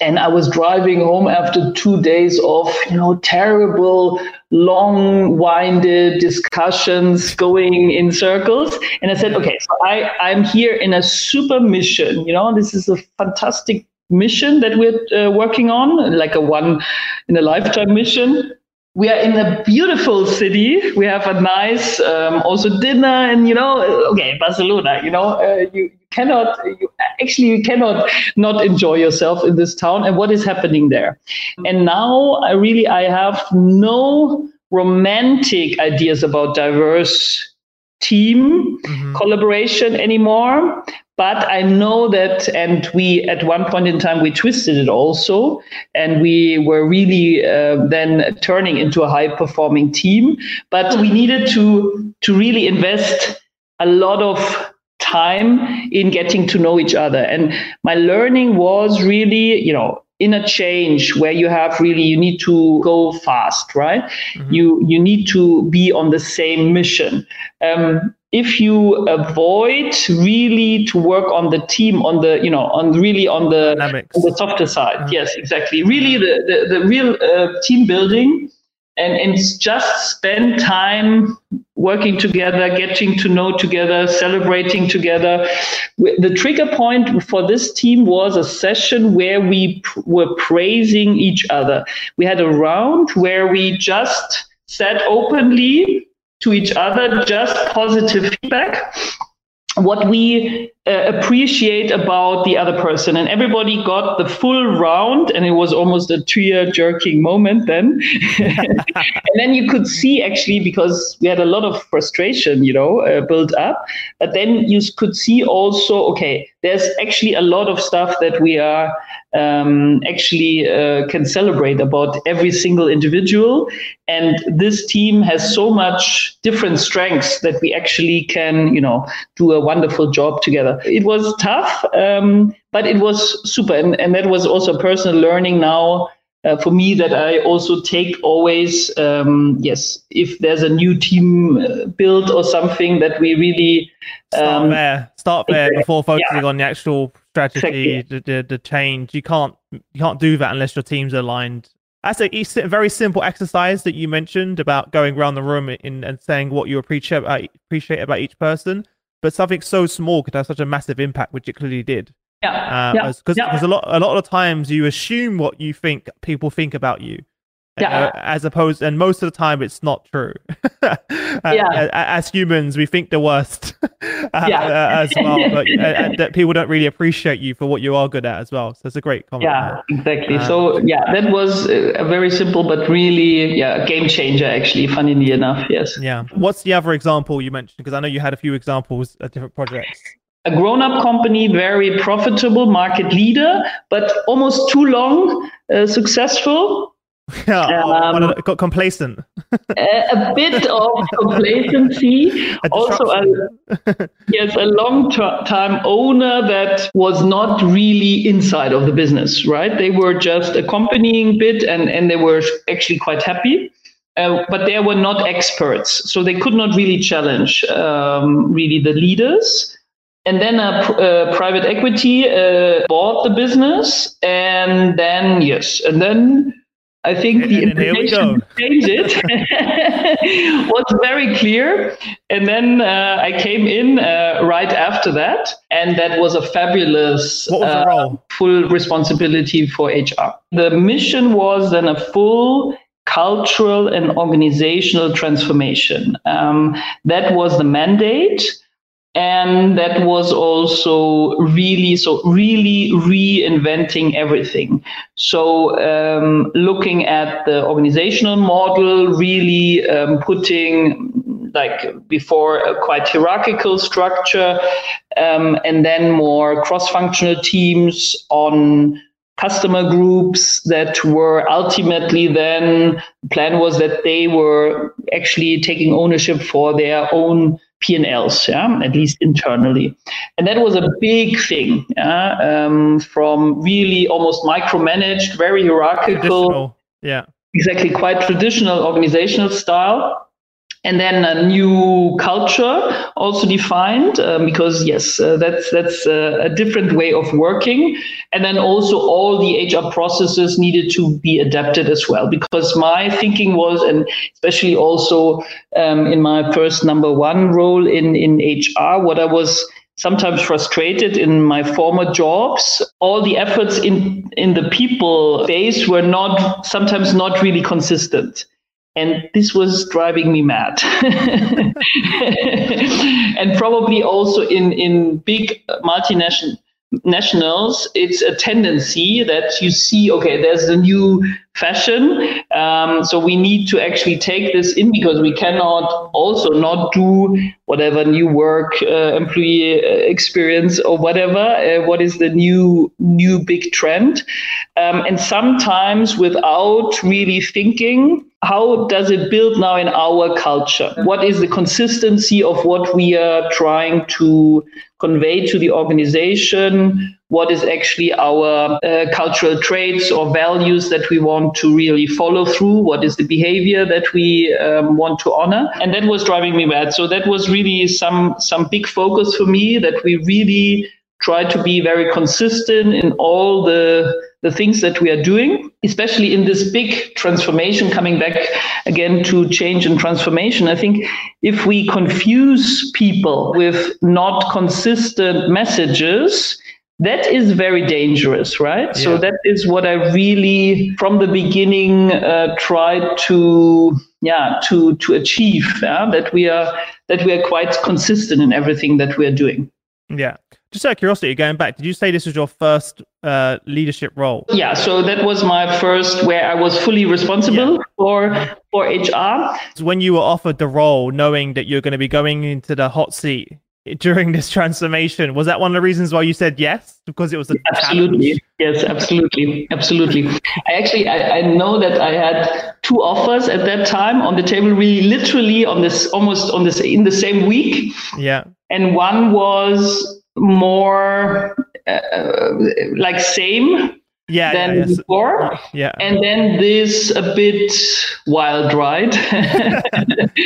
and 0.00 0.18
I 0.18 0.28
was 0.28 0.48
driving 0.48 1.00
home 1.00 1.28
after 1.28 1.72
two 1.72 2.00
days 2.02 2.40
of, 2.44 2.72
you 2.90 2.96
know, 2.96 3.16
terrible, 3.16 4.20
long-winded 4.50 6.20
discussions 6.20 7.34
going 7.34 7.90
in 7.90 8.12
circles. 8.12 8.78
And 9.02 9.10
I 9.10 9.14
said, 9.14 9.34
okay, 9.34 9.58
so 9.60 9.76
I, 9.84 10.10
I'm 10.20 10.44
here 10.44 10.74
in 10.74 10.92
a 10.92 11.02
super 11.02 11.60
mission. 11.60 12.26
You 12.26 12.32
know, 12.32 12.54
this 12.54 12.74
is 12.74 12.88
a 12.88 12.96
fantastic 13.18 13.86
mission 14.10 14.60
that 14.60 14.78
we're 14.78 15.00
uh, 15.18 15.30
working 15.30 15.70
on, 15.70 16.16
like 16.16 16.34
a 16.34 16.40
one 16.40 16.80
in 17.28 17.36
a 17.36 17.42
lifetime 17.42 17.92
mission 17.92 18.52
we 18.96 19.10
are 19.10 19.18
in 19.18 19.36
a 19.36 19.62
beautiful 19.62 20.24
city. 20.24 20.80
We 20.92 21.04
have 21.04 21.26
a 21.26 21.38
nice 21.38 22.00
um, 22.00 22.40
also 22.42 22.80
dinner, 22.80 23.06
and 23.30 23.46
you 23.46 23.54
know, 23.54 23.82
okay, 24.12 24.38
Barcelona. 24.40 25.00
You 25.04 25.10
know, 25.10 25.36
uh, 25.36 25.66
you, 25.74 25.92
cannot 26.10 26.58
you, 26.64 26.88
actually 27.20 27.48
you 27.48 27.62
cannot 27.62 28.08
not 28.36 28.64
enjoy 28.64 28.94
yourself 28.94 29.44
in 29.44 29.56
this 29.56 29.74
town 29.74 30.04
and 30.04 30.16
what 30.16 30.30
is 30.30 30.46
happening 30.46 30.88
there. 30.88 31.18
And 31.66 31.84
now 31.84 32.36
I 32.36 32.52
really 32.52 32.88
I 32.88 33.02
have 33.02 33.44
no 33.52 34.48
romantic 34.70 35.78
ideas 35.78 36.22
about 36.22 36.54
diverse 36.54 37.54
team 38.00 38.78
mm-hmm. 38.78 39.14
collaboration 39.14 39.94
anymore 39.94 40.84
but 41.16 41.48
I 41.48 41.62
know 41.62 42.08
that, 42.08 42.48
and 42.54 42.88
we 42.94 43.22
at 43.22 43.44
one 43.44 43.64
point 43.64 43.88
in 43.88 43.98
time 43.98 44.22
we 44.22 44.30
twisted 44.30 44.76
it 44.76 44.88
also, 44.88 45.62
and 45.94 46.20
we 46.20 46.58
were 46.58 46.86
really 46.86 47.44
uh, 47.44 47.86
then 47.86 48.36
turning 48.42 48.76
into 48.76 49.02
a 49.02 49.08
high 49.08 49.34
performing 49.34 49.92
team. 49.92 50.36
But 50.70 51.00
we 51.00 51.10
needed 51.10 51.48
to 51.50 52.14
to 52.20 52.36
really 52.36 52.66
invest 52.66 53.40
a 53.80 53.86
lot 53.86 54.22
of 54.22 54.72
time 54.98 55.90
in 55.92 56.10
getting 56.10 56.46
to 56.48 56.58
know 56.58 56.78
each 56.78 56.94
other. 56.94 57.18
And 57.18 57.52
my 57.82 57.94
learning 57.94 58.56
was 58.56 59.02
really, 59.02 59.62
you 59.62 59.72
know, 59.72 60.02
in 60.18 60.32
a 60.32 60.46
change 60.46 61.14
where 61.16 61.32
you 61.32 61.48
have 61.48 61.78
really 61.78 62.02
you 62.02 62.16
need 62.16 62.38
to 62.38 62.80
go 62.80 63.12
fast 63.12 63.74
right 63.74 64.02
mm-hmm. 64.02 64.50
you 64.50 64.82
you 64.86 64.98
need 64.98 65.26
to 65.26 65.68
be 65.68 65.92
on 65.92 66.08
the 66.08 66.18
same 66.18 66.72
mission 66.72 67.26
um, 67.60 68.14
if 68.42 68.60
you 68.60 68.94
avoid 69.08 69.94
really 70.08 70.84
to 70.86 70.98
work 70.98 71.28
on 71.32 71.50
the 71.50 71.60
team 71.66 72.04
on 72.04 72.20
the 72.20 72.32
you 72.42 72.50
know 72.50 72.66
on 72.78 72.92
really 73.00 73.26
on 73.26 73.50
the, 73.50 73.64
on 73.82 74.22
the 74.22 74.34
softer 74.36 74.66
side 74.66 74.98
mm-hmm. 74.98 75.12
yes 75.18 75.34
exactly 75.36 75.82
really 75.82 76.16
the 76.16 76.34
the, 76.48 76.58
the 76.74 76.80
real 76.86 77.16
uh, 77.22 77.48
team 77.62 77.86
building 77.86 78.50
and, 78.96 79.12
and 79.14 79.36
just 79.58 80.10
spend 80.10 80.58
time 80.58 81.36
working 81.74 82.18
together, 82.18 82.74
getting 82.74 83.16
to 83.18 83.28
know 83.28 83.56
together, 83.56 84.06
celebrating 84.06 84.88
together. 84.88 85.46
The 85.98 86.32
trigger 86.34 86.66
point 86.74 87.22
for 87.22 87.46
this 87.46 87.72
team 87.72 88.06
was 88.06 88.36
a 88.36 88.44
session 88.44 89.14
where 89.14 89.40
we 89.40 89.82
were 90.06 90.34
praising 90.36 91.18
each 91.18 91.46
other. 91.50 91.84
We 92.16 92.24
had 92.24 92.40
a 92.40 92.48
round 92.48 93.10
where 93.10 93.46
we 93.46 93.76
just 93.76 94.46
said 94.66 95.02
openly 95.02 96.08
to 96.46 96.52
each 96.52 96.72
other 96.76 97.24
just 97.24 97.56
positive 97.74 98.32
feedback. 98.40 98.94
What 99.74 100.08
we 100.08 100.70
uh, 100.86 101.12
appreciate 101.16 101.90
about 101.90 102.44
the 102.44 102.56
other 102.56 102.80
person 102.80 103.16
and 103.16 103.28
everybody 103.28 103.82
got 103.84 104.18
the 104.18 104.28
full 104.28 104.66
round 104.66 105.30
and 105.30 105.44
it 105.44 105.50
was 105.50 105.72
almost 105.72 106.10
a 106.10 106.22
tear 106.22 106.70
jerking 106.70 107.20
moment 107.20 107.66
then 107.66 108.00
and 108.38 109.34
then 109.34 109.52
you 109.52 109.68
could 109.68 109.86
see 109.86 110.22
actually 110.22 110.60
because 110.60 111.16
we 111.20 111.26
had 111.26 111.40
a 111.40 111.44
lot 111.44 111.64
of 111.64 111.82
frustration 111.84 112.62
you 112.62 112.72
know 112.72 113.00
uh, 113.00 113.20
built 113.22 113.52
up 113.54 113.84
but 114.20 114.32
then 114.32 114.68
you 114.68 114.80
could 114.96 115.16
see 115.16 115.44
also 115.44 116.04
okay 116.04 116.48
there's 116.62 116.88
actually 117.00 117.34
a 117.34 117.40
lot 117.40 117.68
of 117.68 117.80
stuff 117.80 118.14
that 118.20 118.40
we 118.40 118.58
are 118.58 118.92
um, 119.36 120.02
actually 120.08 120.68
uh, 120.68 121.06
can 121.08 121.24
celebrate 121.24 121.80
about 121.80 122.18
every 122.26 122.50
single 122.50 122.88
individual. 122.88 123.68
And 124.08 124.42
this 124.46 124.86
team 124.86 125.22
has 125.22 125.54
so 125.54 125.70
much 125.70 126.36
different 126.42 126.78
strengths 126.78 127.40
that 127.40 127.60
we 127.60 127.74
actually 127.74 128.24
can, 128.24 128.74
you 128.74 128.80
know, 128.80 129.06
do 129.36 129.52
a 129.52 129.60
wonderful 129.60 130.10
job 130.10 130.42
together. 130.42 130.75
It 130.84 131.04
was 131.04 131.34
tough, 131.36 131.84
um, 131.94 132.54
but 132.72 132.86
it 132.86 132.98
was 132.98 133.50
super. 133.50 133.74
And, 133.74 133.98
and 134.00 134.14
that 134.14 134.26
was 134.26 134.46
also 134.46 134.78
personal 134.78 135.20
learning 135.20 135.60
now 135.60 136.08
uh, 136.46 136.56
for 136.56 136.70
me 136.70 136.94
that 136.94 137.12
I 137.12 137.40
also 137.40 137.80
take 137.80 138.16
always, 138.22 138.96
um, 138.96 139.56
yes, 139.60 139.98
if 140.10 140.38
there's 140.38 140.62
a 140.62 140.68
new 140.68 140.96
team 140.96 141.58
uh, 141.58 141.86
built 141.86 142.30
or 142.30 142.44
something 142.44 143.00
that 143.00 143.20
we 143.20 143.34
really 143.34 143.90
start 144.32 144.62
um, 144.62 144.70
there, 144.70 145.10
start 145.16 145.46
there 145.48 145.70
before 145.74 146.04
focusing 146.04 146.42
yeah. 146.42 146.44
on 146.44 146.56
the 146.56 146.64
actual 146.64 147.12
strategy, 147.30 148.02
the, 148.02 148.20
the, 148.20 148.46
the 148.48 148.58
change. 148.58 149.12
You 149.12 149.22
can't 149.22 149.56
you 149.72 149.80
can't 149.98 150.20
do 150.20 150.36
that 150.36 150.52
unless 150.52 150.76
your 150.76 150.84
team's 150.84 151.14
aligned. 151.14 151.68
That's 152.04 152.20
a, 152.20 152.68
very 152.68 152.88
simple 152.88 153.24
exercise 153.24 153.82
that 153.82 153.96
you 153.96 154.06
mentioned 154.06 154.60
about 154.60 154.92
going 154.92 155.18
around 155.18 155.34
the 155.34 155.42
room 155.42 155.68
in, 155.68 156.04
and 156.04 156.22
saying 156.22 156.50
what 156.50 156.68
you 156.68 156.78
appreciate 156.78 157.18
about, 157.18 157.42
appreciate 157.66 157.98
about 157.98 158.20
each 158.20 158.38
person. 158.38 158.86
But 159.22 159.32
something 159.34 159.60
so 159.60 159.86
small 159.86 160.22
could 160.22 160.34
have 160.34 160.46
such 160.46 160.60
a 160.60 160.66
massive 160.66 161.00
impact, 161.00 161.32
which 161.32 161.48
it 161.48 161.54
clearly 161.54 161.82
did. 161.82 162.12
Yeah. 162.42 162.92
Because 162.92 163.18
uh, 163.28 163.34
yeah. 163.36 163.54
yeah. 163.54 163.66
a 163.66 163.68
lot 163.68 163.84
a 163.86 163.98
lot 163.98 164.16
of 164.16 164.28
times 164.28 164.70
you 164.70 164.84
assume 164.84 165.38
what 165.38 165.60
you 165.60 165.72
think 165.72 166.08
people 166.20 166.50
think 166.50 166.74
about 166.74 167.00
you. 167.00 167.22
Yeah. 167.78 168.06
Uh, 168.06 168.20
as 168.22 168.44
opposed, 168.44 168.80
and 168.80 168.98
most 168.98 169.22
of 169.22 169.30
the 169.30 169.36
time 169.36 169.60
it's 169.60 169.82
not 169.82 170.06
true. 170.06 170.32
uh, 170.82 170.96
yeah. 171.44 171.90
As 171.92 172.30
humans, 172.30 172.76
we 172.76 172.86
think 172.86 173.10
the 173.10 173.20
worst. 173.20 173.74
uh, 173.82 174.46
yeah. 174.48 174.62
Uh, 174.62 175.02
as 175.02 175.12
well, 175.14 175.50
but 175.50 175.66
that 176.16 176.30
people 176.32 176.52
don't 176.54 176.68
really 176.68 176.86
appreciate 176.86 177.38
you 177.38 177.54
for 177.54 177.66
what 177.66 177.82
you 177.82 177.94
are 177.94 178.08
good 178.08 178.24
at 178.24 178.40
as 178.40 178.50
well. 178.50 178.74
So 178.74 178.82
it's 178.86 178.96
a 178.96 179.00
great 179.00 179.28
comment. 179.28 179.50
Yeah, 179.50 179.82
exactly. 179.90 180.38
so 180.46 180.78
yeah, 180.78 181.12
that 181.12 181.30
was 181.30 181.66
a 181.68 182.04
very 182.04 182.30
simple 182.30 182.66
but 182.66 182.88
really 182.88 183.54
yeah 183.54 183.84
game 183.84 184.08
changer. 184.08 184.46
Actually, 184.46 184.86
funnily 184.86 185.30
enough, 185.30 185.66
yes. 185.68 185.98
Yeah. 186.00 186.24
What's 186.34 186.62
the 186.62 186.72
other 186.72 186.92
example 186.92 187.42
you 187.42 187.50
mentioned? 187.50 187.76
Because 187.76 187.92
I 187.92 188.00
know 188.00 188.08
you 188.08 188.20
had 188.20 188.32
a 188.32 188.38
few 188.38 188.54
examples 188.54 189.16
of 189.20 189.32
different 189.32 189.54
projects 189.54 190.00
a 190.46 190.50
grown 190.54 190.80
up 190.80 191.02
company, 191.02 191.48
very 191.48 191.98
profitable 191.98 192.66
market 192.66 193.12
leader, 193.12 193.64
but 193.90 194.12
almost 194.28 194.70
too 194.70 194.84
long 194.84 195.50
uh, 195.74 195.86
successime. 195.86 196.86
Yeah, 197.48 197.82
um, 197.82 198.34
got 198.44 198.58
complacent. 198.58 199.18
a, 199.76 200.32
bit 200.34 200.66
of 200.66 201.08
complacency. 201.18 202.56
A 202.64 202.68
also, 202.70 203.04
a, 203.04 204.08
yes, 204.28 204.54
a 204.54 204.66
long 204.66 205.10
time 205.10 205.80
owner 205.84 206.46
that 206.46 206.88
was 206.94 207.24
not 207.24 207.60
really 207.62 208.28
inside 208.28 208.72
of 208.72 208.86
the 208.86 208.92
business, 208.92 209.44
right? 209.44 209.76
They 209.76 209.90
were 209.90 210.14
just 210.14 210.54
accompanying 210.54 211.38
bit 211.38 211.64
and, 211.64 211.88
and 211.88 212.08
they 212.10 212.16
were 212.16 212.42
actually 212.68 212.98
quite 212.98 213.22
happy. 213.22 213.72
Uh, 214.16 214.44
but 214.48 214.64
they 214.64 214.78
were 214.78 214.94
not 214.94 215.26
experts, 215.28 216.10
so 216.10 216.22
they 216.22 216.32
could 216.32 216.54
not 216.54 216.74
really 216.74 216.98
challenge 216.98 217.62
um, 217.64 218.50
really 218.50 218.78
the 218.78 218.94
leaders 218.94 219.76
and 220.26 220.40
then 220.40 220.58
a, 220.58 220.80
a 220.98 221.36
private 221.36 221.64
equity 221.64 222.28
uh, 222.28 222.80
bought 222.88 223.22
the 223.24 223.34
business, 223.34 224.16
and 224.22 224.98
then 224.98 225.40
yes, 225.40 225.80
and 225.84 226.02
then 226.02 226.52
I 227.06 227.14
think 227.14 227.44
and, 227.44 227.52
the 227.52 227.88
information 227.88 228.42
changed 228.58 228.88
it 228.88 230.68
was 230.72 230.84
very 231.00 231.36
clear. 231.36 231.96
And 232.30 232.48
then 232.48 232.80
uh, 232.80 233.18
I 233.20 233.40
came 233.40 233.66
in 233.66 234.00
uh, 234.00 234.40
right 234.42 234.72
after 234.72 235.12
that, 235.12 235.50
and 235.70 235.96
that 235.96 236.18
was 236.18 236.34
a 236.34 236.42
fabulous 236.42 237.48
was 237.50 237.62
uh, 237.62 238.16
full 238.30 238.68
responsibility 238.68 239.68
for 239.68 239.88
HR. 239.88 240.34
The 240.50 240.70
mission 240.70 241.32
was 241.32 241.70
then 241.70 241.86
a 241.86 241.98
full 241.98 242.76
cultural 243.04 243.86
and 243.86 244.10
organizational 244.18 245.12
transformation. 245.12 246.16
Um, 246.24 246.74
that 247.04 247.34
was 247.34 247.56
the 247.56 247.64
mandate 247.64 248.42
and 249.16 249.78
that 249.78 250.04
was 250.04 250.30
also 250.30 251.34
really 251.38 251.96
so 251.96 252.22
really 252.24 252.90
reinventing 252.92 254.14
everything. 254.14 254.84
So 255.14 255.80
um, 255.80 256.52
looking 256.54 257.06
at 257.06 257.46
the 257.46 257.64
organizational 257.64 258.36
model 258.36 259.08
really 259.14 259.88
um, 259.88 260.18
putting 260.18 261.50
like 261.54 262.06
before 262.08 262.58
a 262.58 262.78
quite 262.84 263.08
hierarchical 263.08 263.78
structure 263.78 264.60
um, 265.16 265.58
and 265.64 265.82
then 265.82 266.12
more 266.12 266.62
cross-functional 266.62 267.40
teams 267.40 268.14
on 268.28 269.00
customer 269.38 269.88
groups 269.88 270.60
that 270.64 271.02
were 271.04 271.48
ultimately 271.50 272.26
then 272.26 273.02
the 273.22 273.28
plan 273.30 273.58
was 273.58 273.78
that 273.78 274.04
they 274.04 274.26
were 274.26 274.94
actually 275.14 275.58
taking 275.60 275.94
ownership 275.94 276.42
for 276.42 276.76
their 276.76 277.08
own 277.14 277.58
P&Ls, 277.80 278.48
yeah, 278.48 278.80
at 278.82 278.94
least 278.94 279.18
internally. 279.20 279.96
And 280.38 280.46
that 280.46 280.60
was 280.60 280.74
a 280.74 280.88
big 281.00 281.38
thing, 281.38 281.86
yeah, 281.96 282.38
um, 282.38 283.00
from 283.00 283.60
really 283.62 284.08
almost 284.08 284.42
micromanaged, 284.44 285.36
very 285.36 285.62
hierarchical, 285.62 286.76
yeah, 287.02 287.26
exactly 287.54 287.90
quite 287.90 288.20
traditional 288.22 288.84
organizational 288.84 289.50
style 289.50 290.25
and 290.86 291.00
then 291.00 291.24
a 291.24 291.46
new 291.46 292.16
culture 292.20 293.10
also 293.16 293.46
defined 293.46 294.20
um, 294.20 294.44
because 294.46 294.84
yes 294.84 295.18
uh, 295.18 295.36
that's 295.36 295.70
that's 295.72 296.06
uh, 296.06 296.38
a 296.40 296.48
different 296.48 296.92
way 296.92 297.12
of 297.12 297.32
working. 297.32 298.00
And 298.32 298.44
then 298.44 298.56
also 298.56 298.96
all 298.98 299.38
the 299.38 299.76
hr 299.76 299.90
processes 299.90 300.58
needed 300.58 300.90
to 300.92 301.18
be 301.18 301.40
adapted 301.40 301.88
as 301.90 302.08
well 302.08 302.28
because 302.28 302.76
my 302.76 303.10
thinking 303.10 303.56
was 303.56 303.82
and 303.82 304.08
especially 304.34 304.76
also 304.76 305.42
um, 305.74 306.06
in 306.06 306.20
my 306.22 306.52
first 306.52 306.84
number 306.84 307.12
one 307.12 307.48
role 307.48 307.86
in 307.86 308.14
in 308.14 308.38
hr 308.38 309.02
what 309.02 309.18
i 309.18 309.24
was 309.24 309.64
sometimes 309.96 310.42
frustrated 310.42 311.16
in 311.16 311.42
my 311.42 311.62
former 311.62 312.12
jobs 312.12 312.82
all 313.00 313.22
the 313.22 313.36
efforts 313.36 313.78
in 313.78 314.28
in 314.36 314.54
the 314.54 314.68
people 314.70 315.46
base 315.46 315.88
were 315.88 316.02
not 316.02 316.66
sometimes 316.66 317.14
not 317.14 317.40
really 317.42 317.62
consistent 317.62 318.44
and 318.96 319.28
this 319.34 319.54
was 319.54 319.88
driving 319.90 320.32
me 320.32 320.42
mad. 320.42 320.82
And 323.38 323.56
probably 323.58 324.02
also 324.02 324.40
in 324.48 324.72
in 324.72 325.18
big 325.18 325.62
multinational 325.84 326.56
nationals 327.04 327.88
it's 327.94 328.22
a 328.22 328.34
tendency 328.34 329.22
that 329.22 329.60
you 329.60 329.70
see 329.70 330.10
okay 330.10 330.40
there's 330.40 330.64
a 330.64 330.76
new 330.76 331.22
fashion 331.54 332.22
um, 332.54 333.02
so 333.04 333.18
we 333.18 333.34
need 333.36 333.66
to 333.66 333.80
actually 333.80 334.18
take 334.18 334.52
this 334.52 334.74
in 334.74 334.92
because 334.92 335.20
we 335.20 335.32
cannot 335.32 336.10
also 336.12 336.50
not 336.50 336.92
do 336.92 337.36
whatever 337.64 338.04
new 338.04 338.26
work 338.26 338.74
uh, 338.82 339.14
employee 339.16 339.82
uh, 339.82 339.88
experience 339.88 340.78
or 340.80 340.98
whatever 340.98 341.38
uh, 341.38 341.84
what 341.86 342.00
is 342.00 342.18
the 342.18 342.28
new 342.28 342.92
new 342.98 343.38
big 343.38 343.72
trend 343.72 344.22
um, 344.76 345.00
and 345.06 345.18
sometimes 345.18 346.16
without 346.16 347.02
really 347.02 347.40
thinking 347.40 348.24
how 348.42 348.86
does 348.86 349.10
it 349.10 349.30
build 349.30 349.58
now 349.58 349.76
in 349.76 349.88
our 349.88 350.36
culture? 350.36 350.94
What 351.04 351.24
is 351.24 351.40
the 351.40 351.48
consistency 351.48 352.42
of 352.42 352.64
what 352.64 352.94
we 352.94 353.16
are 353.16 353.50
trying 353.50 354.06
to 354.18 354.64
convey 354.98 355.46
to 355.46 355.58
the 355.58 355.70
organization? 355.70 357.16
What 357.28 357.50
is 357.50 357.64
actually 357.64 358.12
our 358.14 358.78
uh, 358.84 359.06
cultural 359.12 359.60
traits 359.60 360.12
or 360.12 360.32
values 360.32 360.90
that 360.90 361.10
we 361.10 361.18
want 361.18 361.54
to 361.56 361.74
really 361.74 362.06
follow 362.06 362.44
through? 362.44 362.78
What 362.78 363.04
is 363.04 363.16
the 363.16 363.26
behavior 363.26 363.84
that 363.84 364.12
we 364.12 364.56
um, 364.56 364.96
want 364.96 365.18
to 365.20 365.32
honor? 365.32 365.68
And 365.80 365.92
that 365.92 366.04
was 366.04 366.24
driving 366.24 366.56
me 366.56 366.66
mad. 366.66 366.94
So 366.94 367.08
that 367.08 367.26
was 367.26 367.50
really 367.50 367.88
some 367.88 368.36
some 368.38 368.68
big 368.68 368.86
focus 368.86 369.34
for 369.36 369.46
me 369.46 369.78
that 369.78 370.02
we 370.04 370.16
really 370.18 370.88
try 371.20 371.44
to 371.44 371.62
be 371.62 371.80
very 371.80 372.12
consistent 372.12 372.94
in 372.94 373.12
all 373.12 373.64
the 373.64 374.14
the 374.42 374.50
things 374.52 374.80
that 374.80 375.00
we 375.00 375.10
are 375.10 375.22
doing, 375.22 375.70
especially 375.84 376.34
in 376.34 376.44
this 376.44 376.70
big 376.70 377.14
transformation, 377.14 377.90
coming 377.90 378.18
back 378.18 378.36
again 378.84 379.24
to 379.24 379.48
change 379.48 379.86
and 379.86 379.98
transformation. 379.98 380.68
I 380.68 380.76
think 380.76 381.06
if 381.42 381.66
we 381.66 381.88
confuse 381.88 382.90
people 382.92 383.52
with 383.56 383.96
not 384.02 384.52
consistent 384.52 385.50
messages, 385.50 386.60
that 386.98 387.26
is 387.26 387.52
very 387.52 387.86
dangerous, 387.86 388.58
right? 388.58 388.86
Yeah. 388.86 388.92
So 389.02 389.18
that 389.18 389.38
is 389.44 389.66
what 389.66 389.86
I 389.86 389.94
really, 390.12 390.94
from 390.98 391.18
the 391.18 391.26
beginning, 391.26 392.12
uh, 392.12 392.56
tried 392.58 393.18
to, 393.26 393.96
yeah, 394.22 394.60
to 394.68 394.96
to 394.96 395.14
achieve. 395.14 395.66
Yeah? 395.82 396.08
That 396.10 396.32
we 396.32 396.48
are 396.48 396.78
that 397.08 397.24
we 397.24 397.32
are 397.32 397.46
quite 397.46 397.76
consistent 397.84 398.40
in 398.40 398.52
everything 398.52 398.96
that 398.98 399.18
we 399.18 399.26
are 399.26 399.34
doing. 399.34 399.70
Yeah. 400.08 400.36
Just 400.72 400.84
out 400.84 400.92
of 400.92 400.98
curiosity, 400.98 401.34
going 401.34 401.56
back, 401.56 401.76
did 401.76 401.86
you 401.86 401.92
say 401.92 402.10
this 402.10 402.26
was 402.26 402.34
your 402.34 402.48
first 402.48 403.00
uh, 403.22 403.58
leadership 403.66 404.12
role? 404.16 404.44
Yeah, 404.50 404.74
so 404.74 405.00
that 405.02 405.24
was 405.24 405.44
my 405.44 405.78
first 405.78 406.24
where 406.24 406.44
I 406.44 406.54
was 406.54 406.76
fully 406.78 407.04
responsible 407.04 407.76
yeah. 407.76 407.82
for 407.96 408.56
for 408.72 408.84
HR. 408.84 409.56
When 409.82 410.00
you 410.00 410.14
were 410.14 410.20
offered 410.20 410.58
the 410.58 410.66
role, 410.66 411.12
knowing 411.12 411.54
that 411.54 411.66
you're 411.66 411.80
going 411.80 411.92
to 411.92 411.98
be 411.98 412.08
going 412.08 412.42
into 412.44 412.74
the 412.74 412.88
hot 412.88 413.14
seat 413.14 413.56
during 413.98 414.32
this 414.32 414.50
transformation, 414.50 415.34
was 415.34 415.46
that 415.46 415.60
one 415.60 415.70
of 415.70 415.74
the 415.74 415.80
reasons 415.80 416.12
why 416.12 416.22
you 416.22 416.34
said 416.34 416.58
yes? 416.58 417.00
Because 417.06 417.32
it 417.32 417.36
was 417.36 417.48
a 417.48 417.54
absolutely 417.72 418.26
challenge? 418.26 418.42
yes, 418.58 418.84
absolutely, 418.84 419.68
absolutely. 419.70 420.28
I 420.66 420.72
actually 420.72 421.06
I, 421.06 421.38
I 421.38 421.40
know 421.42 421.78
that 421.78 422.00
I 422.00 422.12
had 422.12 422.74
two 422.82 423.00
offers 423.00 423.48
at 423.48 423.64
that 423.66 423.86
time 423.86 424.20
on 424.20 424.34
the 424.34 424.42
table, 424.42 424.70
really 424.70 425.02
literally 425.02 425.64
on 425.64 425.80
this 425.80 426.08
almost 426.08 426.52
on 426.52 426.64
this 426.64 426.80
in 426.80 427.04
the 427.04 427.12
same 427.12 427.46
week. 427.46 427.94
Yeah, 428.18 428.44
and 428.68 428.96
one 428.96 429.32
was 429.32 430.15
more 430.36 431.56
uh, 431.86 432.50
like 432.96 433.20
same 433.20 434.00
yeah, 434.28 434.52
than 434.52 434.76
yeah, 434.76 434.84
before. 434.84 435.58
Yeah. 435.72 435.92
And 436.00 436.22
then 436.22 436.56
this 436.56 437.14
a 437.14 437.34
bit 437.34 437.72
wild 438.26 438.74
ride. 438.74 439.14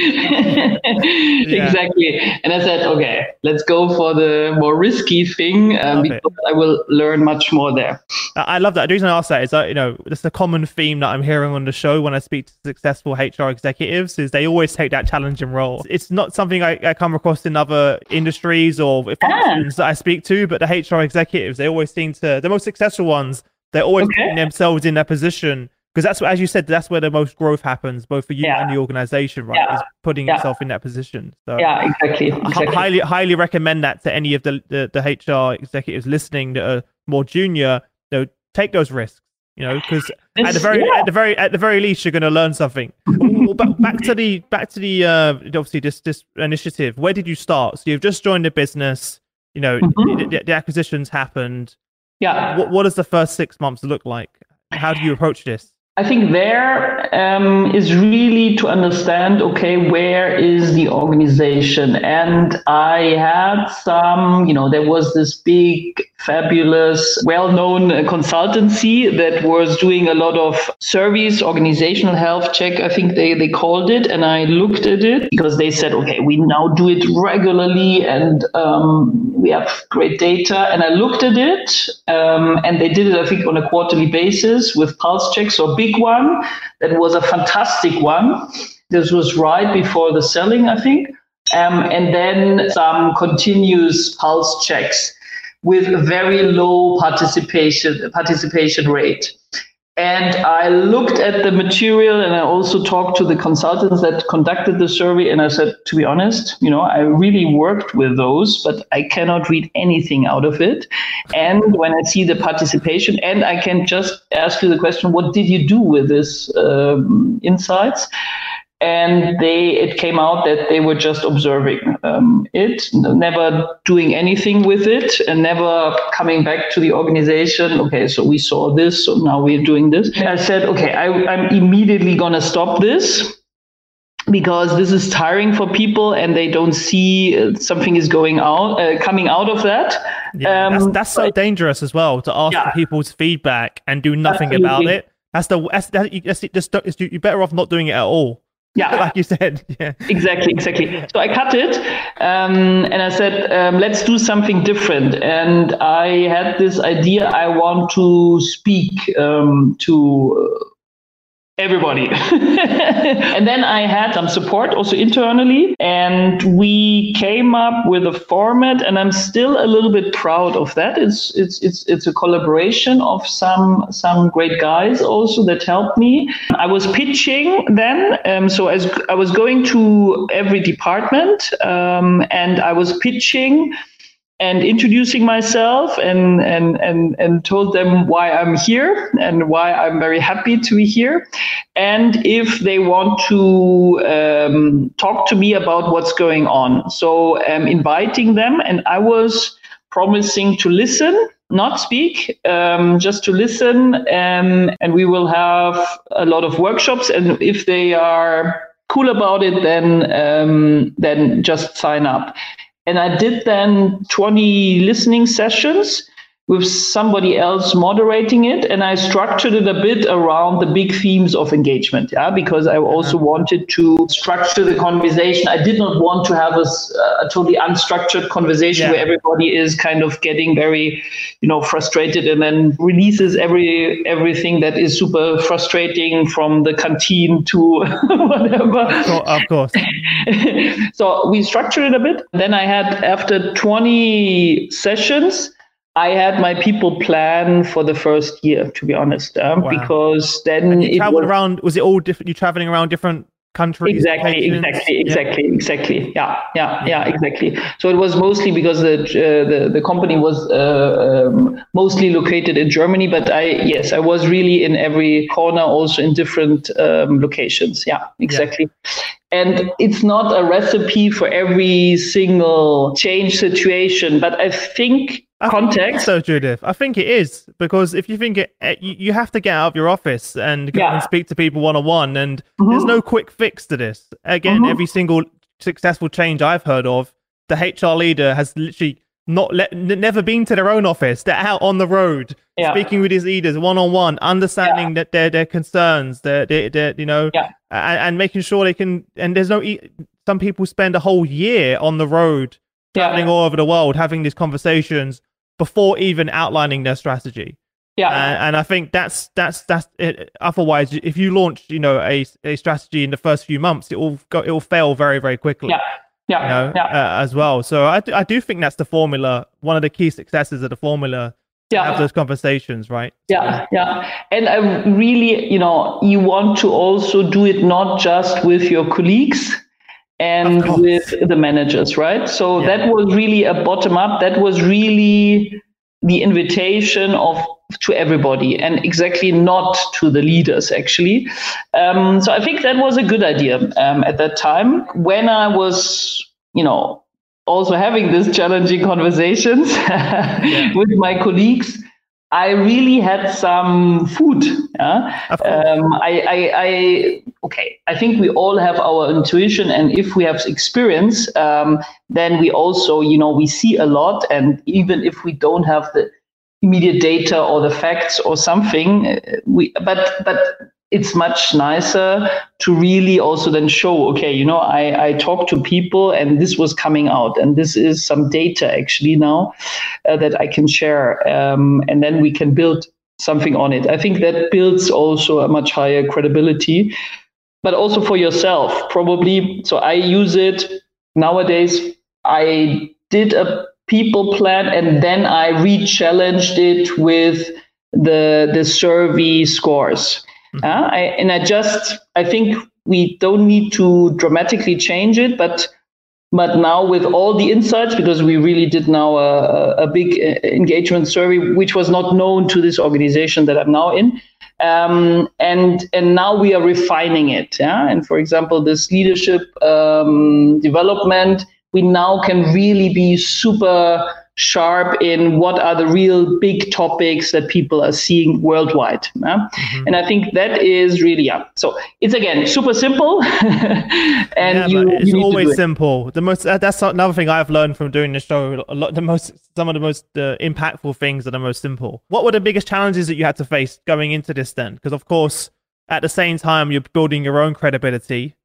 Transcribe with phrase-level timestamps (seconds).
[1.49, 2.21] exactly.
[2.45, 6.49] And I said, okay, let's go for the more risky thing um, because it.
[6.49, 8.05] I will learn much more there.
[8.37, 8.89] I love that.
[8.89, 11.23] The reason I ask that is that, you know, it's a common theme that I'm
[11.23, 14.91] hearing on the show when I speak to successful HR executives is they always take
[14.91, 15.87] that challenging role.
[15.89, 19.83] It's not something I, I come across in other industries or functions ah.
[19.83, 23.07] that I speak to, but the HR executives, they always seem to, the most successful
[23.07, 24.23] ones, they're always okay.
[24.23, 27.35] putting themselves in that position because that's what, as you said, that's where the most
[27.37, 28.63] growth happens, both for you yeah.
[28.63, 29.57] and the organization, right?
[29.57, 29.77] Yeah.
[29.77, 30.37] Is putting yeah.
[30.37, 31.35] yourself in that position.
[31.47, 32.29] So yeah, exactly.
[32.29, 32.67] exactly.
[32.69, 36.63] I highly, highly recommend that to any of the, the, the HR executives listening that
[36.63, 37.81] are more junior.
[38.13, 39.21] You know, take those risks.
[39.57, 42.23] You know, because at the very, at the very, at the very least, you're going
[42.23, 42.93] to learn something.
[43.07, 46.97] well, back, back to the, back to the, uh, obviously this, this initiative.
[46.99, 47.81] Where did you start?
[47.81, 49.21] So you've just joined the business.
[49.55, 50.31] You know, mm-hmm.
[50.31, 51.77] the, the acquisitions happened
[52.21, 52.57] yeah.
[52.57, 54.31] What, what does the first six months look like?
[54.73, 55.73] How do you approach this?
[55.97, 61.97] I think there um, is really to understand okay, where is the organization?
[61.97, 69.43] And I had some, you know, there was this big, fabulous, well known consultancy that
[69.43, 74.07] was doing a lot of service, organizational health check, I think they, they called it.
[74.07, 78.45] And I looked at it because they said, okay, we now do it regularly and
[78.55, 80.59] um, we have great data.
[80.73, 84.11] And I looked at it um, and they did it, I think, on a quarterly
[84.11, 86.43] basis with pulse checks or big one.
[86.81, 88.47] That was a fantastic one.
[88.91, 91.09] This was right before the selling, I think.
[91.55, 95.15] Um, and then some continuous pulse checks
[95.63, 99.33] with a very low participation participation rate.
[99.97, 104.79] And I looked at the material and I also talked to the consultants that conducted
[104.79, 105.29] the survey.
[105.29, 109.03] And I said, to be honest, you know, I really worked with those, but I
[109.03, 110.87] cannot read anything out of it.
[111.35, 115.35] And when I see the participation, and I can just ask you the question, what
[115.35, 118.09] did you do with this um, insights?
[118.81, 124.63] And they it came out that they were just observing um, it never doing anything
[124.63, 127.81] with it and never coming back to the organization.
[127.81, 130.11] Okay so we saw this so now we're doing this.
[130.17, 133.37] I said okay I, i'm immediately going to stop this
[134.31, 138.77] because this is tiring for people and they don't see uh, something is going out
[138.77, 139.97] uh, coming out of that.
[140.35, 142.71] Yeah, um, that's, that's so but, dangerous as well to ask yeah.
[142.71, 144.67] for people's feedback and do nothing Absolutely.
[144.67, 145.09] about it.
[145.33, 148.43] That's the that's, that, you, that's, just you're better off not doing it at all
[148.75, 149.65] yeah, like you said.
[149.81, 149.93] Yeah.
[150.09, 151.05] Exactly, exactly.
[151.13, 151.77] So I cut it,
[152.21, 155.15] um, and I said, um, let's do something different.
[155.23, 157.29] And I had this idea.
[157.29, 160.71] I want to speak um, to
[161.61, 162.09] everybody.
[162.33, 168.83] and then I had some support also internally, and we came up with a format,
[168.87, 170.99] and I'm still a little bit proud of that.
[170.99, 176.33] It's it's it's it's a collaboration of some some great guys also that helped me.
[176.57, 182.61] I was pitching then, um, so as I was going to every department, um, and
[182.61, 183.75] I was pitching
[184.41, 190.01] and introducing myself and, and, and, and told them why I'm here and why I'm
[190.01, 191.29] very happy to be here.
[191.77, 196.91] And if they want to um, talk to me about what's going on.
[196.91, 199.59] So I'm inviting them, and I was
[199.91, 203.95] promising to listen not speak, um, just to listen.
[203.95, 205.77] Um, and we will have
[206.13, 207.11] a lot of workshops.
[207.11, 212.37] And if they are cool about it, then um, then just sign up.
[212.87, 216.10] And I did then 20 listening sessions
[216.51, 218.65] with somebody else moderating it.
[218.65, 222.77] And I structured it a bit around the big themes of engagement, yeah, because I
[222.77, 223.25] also uh-huh.
[223.25, 225.47] wanted to structure the conversation.
[225.47, 226.65] I did not want to have a,
[227.25, 228.91] a totally unstructured conversation yeah.
[228.91, 231.01] where everybody is kind of getting very,
[231.41, 237.45] you know, frustrated and then releases every everything that is super frustrating from the canteen
[237.45, 237.61] to
[238.09, 239.05] whatever.
[239.05, 239.73] So of course.
[240.95, 242.27] so we structured it a bit.
[242.33, 245.53] Then I had after 20 sessions,
[245.97, 249.71] I had my people plan for the first year, to be honest, um, wow.
[249.71, 251.61] because then and you traveled was, around.
[251.61, 252.29] Was it all different?
[252.29, 253.97] You traveling around different countries?
[253.97, 255.55] Exactly, exactly, exactly, yeah.
[255.55, 256.13] exactly.
[256.15, 257.59] Yeah, yeah, yeah, exactly.
[257.81, 262.57] So it was mostly because the uh, the the company was uh, um, mostly located
[262.57, 267.21] in Germany, but I yes, I was really in every corner, also in different um,
[267.21, 267.85] locations.
[267.85, 268.71] Yeah, exactly.
[268.85, 269.03] Yeah.
[269.33, 276.05] And it's not a recipe for every single change situation, but I think I context.
[276.05, 279.31] so, Judith, I think it is because if you think it, eh, you, you have
[279.31, 280.95] to get out of your office and go yeah.
[280.95, 282.71] and speak to people one on one, and mm-hmm.
[282.71, 284.09] there's no quick fix to this.
[284.25, 284.71] Again, mm-hmm.
[284.71, 285.23] every single
[285.61, 287.15] successful change I've heard of,
[287.49, 291.23] the HR leader has literally not let, never been to their own office.
[291.23, 292.73] They're out on the road, yeah.
[292.73, 294.95] speaking with his leaders one on one, understanding yeah.
[294.95, 299.05] that their their concerns, their, their, their you know, and, and, making sure they can.
[299.17, 299.63] And there's no.
[300.27, 302.59] Some people spend a whole year on the road,
[302.95, 305.23] traveling all over the world, having these conversations
[305.59, 307.57] before even outlining their strategy.
[307.97, 310.31] Yeah, and, and I think that's that's that's it.
[310.41, 313.99] Otherwise, if you launch, you know, a a strategy in the first few months, it
[313.99, 315.71] will go, it will fail very very quickly.
[315.71, 315.81] Yeah.
[316.31, 316.87] Yeah, you know, yeah.
[316.87, 317.63] Uh, as well.
[317.63, 319.47] So I, I do think that's the formula.
[319.61, 321.35] One of the key successes of the formula
[321.71, 321.85] yeah.
[321.85, 323.13] have those conversations, right?
[323.29, 324.09] Yeah, yeah.
[324.31, 324.57] And I
[324.89, 329.55] really, you know, you want to also do it not just with your colleagues,
[330.21, 332.29] and with the managers, right?
[332.29, 332.77] So yeah.
[332.77, 334.21] that was really a bottom up.
[334.21, 335.61] That was really
[336.03, 337.39] the invitation of
[337.81, 341.29] to everybody and exactly not to the leaders actually
[341.75, 345.47] um, so i think that was a good idea um, at that time when i
[345.47, 347.03] was you know
[347.47, 350.73] also having these challenging conversations yeah.
[350.75, 351.83] with my colleagues
[352.33, 354.45] I really had some food.
[354.79, 355.27] Yeah?
[355.45, 357.79] Um, I, I, I, okay.
[357.89, 362.51] I think we all have our intuition, and if we have experience, um, then we
[362.51, 364.25] also, you know, we see a lot.
[364.31, 366.09] And even if we don't have the
[366.63, 370.39] immediate data or the facts or something, uh, we, but, but
[370.91, 375.61] it's much nicer to really also then show okay you know i i talk to
[375.63, 379.53] people and this was coming out and this is some data actually now
[380.09, 382.87] uh, that i can share um, and then we can build
[383.21, 383.87] something on it.
[383.87, 386.97] I think that builds also a much higher credibility
[387.63, 389.63] but also for yourself probably.
[389.65, 390.65] So i use it
[391.15, 391.95] nowadays.
[392.25, 397.49] I did a people plan and then i re-challenged it with
[397.93, 400.65] the the survey scores Mm-hmm.
[400.65, 405.69] Uh, I, and I just, I think we don't need to dramatically change it, but
[406.33, 410.39] But now with all the insights, because we really did now a, a big uh,
[410.47, 414.21] engagement survey, which was not known to this organization that I'm now in,
[414.61, 417.59] um, and and now we are refining it.
[417.59, 424.07] Yeah, and for example, this leadership um, development, we now can really be super
[424.41, 429.07] sharp in what are the real big topics that people are seeing worldwide.
[429.17, 429.49] Yeah?
[429.53, 429.87] Mm-hmm.
[429.87, 431.45] And I think that is really yeah.
[431.57, 436.11] So it's again super simple, and yeah, you, it's you always simple.
[436.11, 438.65] The most uh, that's another thing I've learned from doing the show.
[438.69, 442.03] A lot the most some of the most uh, impactful things are the most simple.
[442.09, 444.75] What were the biggest challenges that you had to face going into this then?
[444.75, 445.51] Because of course,
[445.89, 448.37] at the same time, you're building your own credibility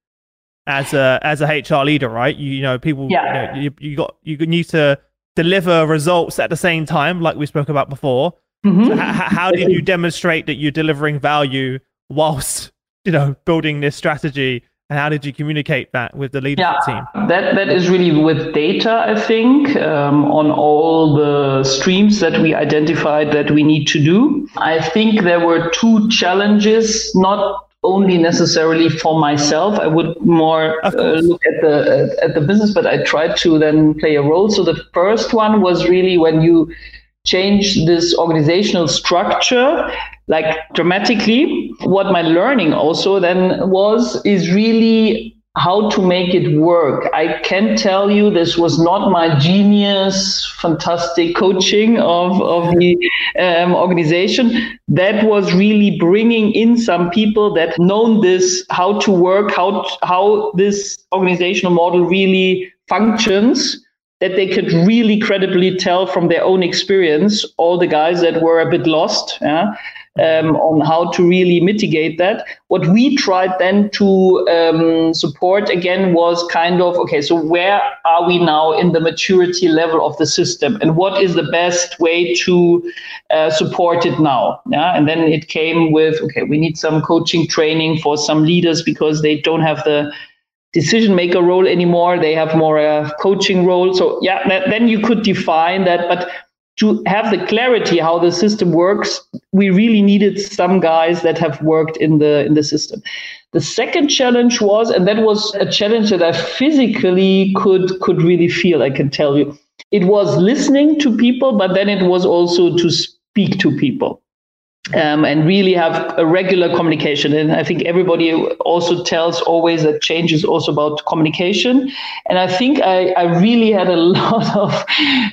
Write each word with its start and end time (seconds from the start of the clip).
as 0.68 0.94
a 0.94 1.20
as 1.22 1.42
a 1.42 1.48
HR 1.48 1.86
leader, 1.86 2.10
right? 2.10 2.36
You, 2.36 2.52
you 2.52 2.62
know, 2.62 2.80
people, 2.80 3.08
yeah. 3.10 3.56
you, 3.56 3.70
know, 3.70 3.76
you, 3.80 3.90
you 3.92 3.96
got 3.96 4.16
you 4.24 4.38
need 4.38 4.66
to 4.70 5.00
deliver 5.36 5.86
results 5.86 6.40
at 6.40 6.50
the 6.50 6.58
same 6.58 6.86
time, 6.86 7.22
like 7.22 7.36
we 7.36 7.46
spoke 7.46 7.70
about 7.70 7.90
before. 7.90 8.34
Mm-hmm. 8.66 8.86
So 8.86 8.94
h- 8.94 9.00
how 9.00 9.52
did 9.52 9.72
you 9.72 9.82
demonstrate 9.82 10.48
that 10.48 10.56
you're 10.56 10.72
delivering 10.72 11.20
value 11.20 11.80
whilst 12.10 12.72
you 13.04 13.12
know 13.12 13.36
building 13.46 13.82
this 13.82 13.96
strategy? 13.96 14.64
And 14.88 15.00
how 15.00 15.10
did 15.10 15.26
you 15.26 15.34
communicate 15.34 15.92
that 15.94 16.16
with 16.16 16.32
the 16.32 16.42
leadership 16.42 16.76
yeah, 16.88 17.04
team? 17.14 17.28
That 17.28 17.56
that 17.56 17.70
is 17.70 17.90
really 17.90 18.12
with 18.12 18.54
data, 18.54 19.04
I 19.08 19.20
think, 19.20 19.76
um, 19.78 20.26
on 20.26 20.52
all 20.52 21.16
the 21.16 21.64
streams 21.64 22.20
that 22.20 22.40
we 22.40 22.54
identified 22.54 23.32
that 23.32 23.50
we 23.50 23.64
need 23.64 23.86
to 23.88 24.04
do. 24.04 24.48
I 24.58 24.80
think 24.90 25.24
there 25.24 25.44
were 25.44 25.72
two 25.72 26.08
challenges, 26.10 27.16
not 27.16 27.65
only 27.86 28.18
necessarily 28.18 28.90
for 28.90 29.20
myself. 29.20 29.80
I 29.80 29.88
would 29.88 30.20
more 30.22 30.84
uh, 30.86 31.22
look 31.22 31.42
at 31.46 31.62
the 31.62 32.18
at 32.22 32.34
the 32.34 32.42
business, 32.42 32.74
but 32.74 32.86
I 32.86 33.04
tried 33.04 33.38
to 33.38 33.60
then 33.60 33.94
play 33.96 34.16
a 34.16 34.22
role. 34.22 34.50
So 34.50 34.64
the 34.64 34.84
first 34.94 35.34
one 35.34 35.62
was 35.62 35.88
really 35.88 36.18
when 36.18 36.42
you 36.42 36.74
change 37.26 37.86
this 37.86 38.16
organizational 38.18 38.88
structure 38.88 39.90
like 40.28 40.56
dramatically 40.74 41.74
what 41.82 42.12
my 42.12 42.22
learning 42.22 42.74
also 42.74 43.20
then 43.20 43.70
was 43.70 44.24
is 44.26 44.52
really 44.52 45.35
how 45.58 45.90
to 45.90 46.02
make 46.02 46.34
it 46.34 46.58
work. 46.58 47.10
I 47.14 47.40
can 47.44 47.78
tell 47.78 48.12
you 48.12 48.30
this 48.30 48.58
was 48.58 48.78
not 48.78 49.10
my 49.10 49.38
genius, 49.40 50.46
fantastic 50.60 51.36
coaching 51.36 51.98
of, 52.00 52.42
of 52.42 52.76
the 52.78 52.98
um, 53.40 53.74
organization. 53.74 54.80
That 54.88 55.24
was 55.26 55.54
really 55.54 55.98
bringing 55.98 56.52
in 56.54 56.78
some 56.78 57.10
people 57.10 57.54
that 57.54 57.78
known 57.80 58.22
this, 58.22 58.66
how 58.70 59.00
to 59.00 59.12
work, 59.12 59.52
how, 59.52 59.86
how 60.04 60.52
this 60.58 60.98
organizational 61.14 61.74
model 61.74 62.06
really 62.06 62.72
functions 62.90 63.82
that 64.22 64.36
they 64.36 64.48
could 64.48 64.72
really 64.88 65.20
credibly 65.20 65.76
tell 65.76 66.08
from 66.08 66.28
their 66.30 66.44
own 66.44 66.64
experience 66.64 67.46
all 67.58 67.78
the 67.78 67.88
guys 67.88 68.22
that 68.22 68.42
were 68.42 68.62
a 68.62 68.70
bit 68.70 68.88
lost 68.88 69.38
yeah, 69.42 69.74
um, 70.20 70.56
on 70.58 70.86
how 70.86 71.12
to 71.12 71.28
really 71.28 71.60
mitigate 71.60 72.18
that. 72.18 72.46
What 72.68 72.88
we 72.88 73.16
tried 73.18 73.52
then 73.60 73.90
to 73.92 74.48
um, 74.50 75.14
support 75.14 75.70
again 75.70 76.14
was 76.14 76.46
kind 76.52 76.82
of 76.82 76.96
okay, 76.96 77.22
so 77.22 77.36
where 77.36 77.82
are 78.06 78.28
we 78.28 78.40
now 78.40 78.72
in 78.72 78.94
the 78.94 79.00
maturity 79.00 79.68
level 79.68 80.06
of 80.06 80.18
the 80.18 80.26
system, 80.26 80.78
and 80.82 80.96
what 80.96 81.22
is 81.22 81.36
the 81.36 81.50
best 81.52 82.00
way 82.00 82.34
to 82.36 82.92
uh, 83.30 83.50
support 83.50 84.06
it 84.06 84.20
now? 84.20 84.62
Yeah, 84.70 84.96
and 84.96 85.08
then 85.08 85.20
it 85.20 85.48
came 85.48 85.92
with 85.92 86.22
okay, 86.22 86.44
we 86.44 86.58
need 86.58 86.78
some 86.78 87.02
coaching 87.02 87.48
training 87.48 88.00
for 88.00 88.18
some 88.18 88.44
leaders 88.44 88.82
because 88.82 89.22
they 89.22 89.42
don't 89.42 89.62
have 89.62 89.84
the 89.84 90.12
decision 90.76 91.16
maker 91.16 91.42
role 91.42 91.66
anymore 91.66 92.20
they 92.20 92.36
have 92.36 92.54
more 92.54 92.78
a 92.78 93.10
coaching 93.22 93.66
role 93.66 93.94
so 93.94 94.20
yeah 94.22 94.46
then 94.70 94.90
you 94.90 95.00
could 95.00 95.24
define 95.24 95.86
that 95.86 96.06
but 96.10 96.30
to 96.78 97.02
have 97.06 97.32
the 97.32 97.46
clarity 97.48 98.00
how 98.00 98.20
the 98.20 98.32
system 98.32 98.72
works, 98.72 99.22
we 99.52 99.70
really 99.70 100.02
needed 100.02 100.40
some 100.40 100.80
guys 100.80 101.22
that 101.22 101.38
have 101.38 101.62
worked 101.62 101.98
in 101.98 102.20
the 102.20 102.46
in 102.46 102.54
the 102.54 102.64
system. 102.64 103.02
The 103.54 103.62
second 103.62 104.10
challenge 104.10 104.60
was, 104.60 104.90
and 104.90 105.08
that 105.08 105.24
was 105.24 105.56
a 105.56 105.70
challenge 105.70 106.10
that 106.10 106.22
I 106.22 106.34
physically 106.34 107.54
could 107.56 108.00
could 108.02 108.22
really 108.22 108.50
feel. 108.50 108.84
I 108.84 108.90
can 108.90 109.10
tell 109.10 109.38
you, 109.38 109.58
it 109.92 110.06
was 110.06 110.36
listening 110.38 111.00
to 111.00 111.16
people, 111.16 111.58
but 111.58 111.74
then 111.74 111.88
it 111.88 112.04
was 112.06 112.26
also 112.26 112.76
to 112.76 112.90
speak 112.90 113.60
to 113.60 113.76
people 113.78 114.22
um, 114.94 115.26
and 115.26 115.46
really 115.46 115.74
have 115.74 116.14
a 116.18 116.26
regular 116.26 116.74
communication. 116.76 117.34
And 117.34 117.52
I 117.52 117.64
think 117.64 117.84
everybody 117.84 118.34
also 118.34 119.04
tells 119.04 119.42
always 119.42 119.84
that 119.84 120.02
change 120.02 120.32
is 120.32 120.44
also 120.44 120.72
about 120.72 121.06
communication. 121.08 121.92
And 122.28 122.38
I 122.38 122.48
think 122.48 122.82
I, 122.82 123.10
I 123.12 123.24
really 123.40 123.72
had 123.72 123.88
a 123.88 123.96
lot 123.96 124.56
of 124.56 124.86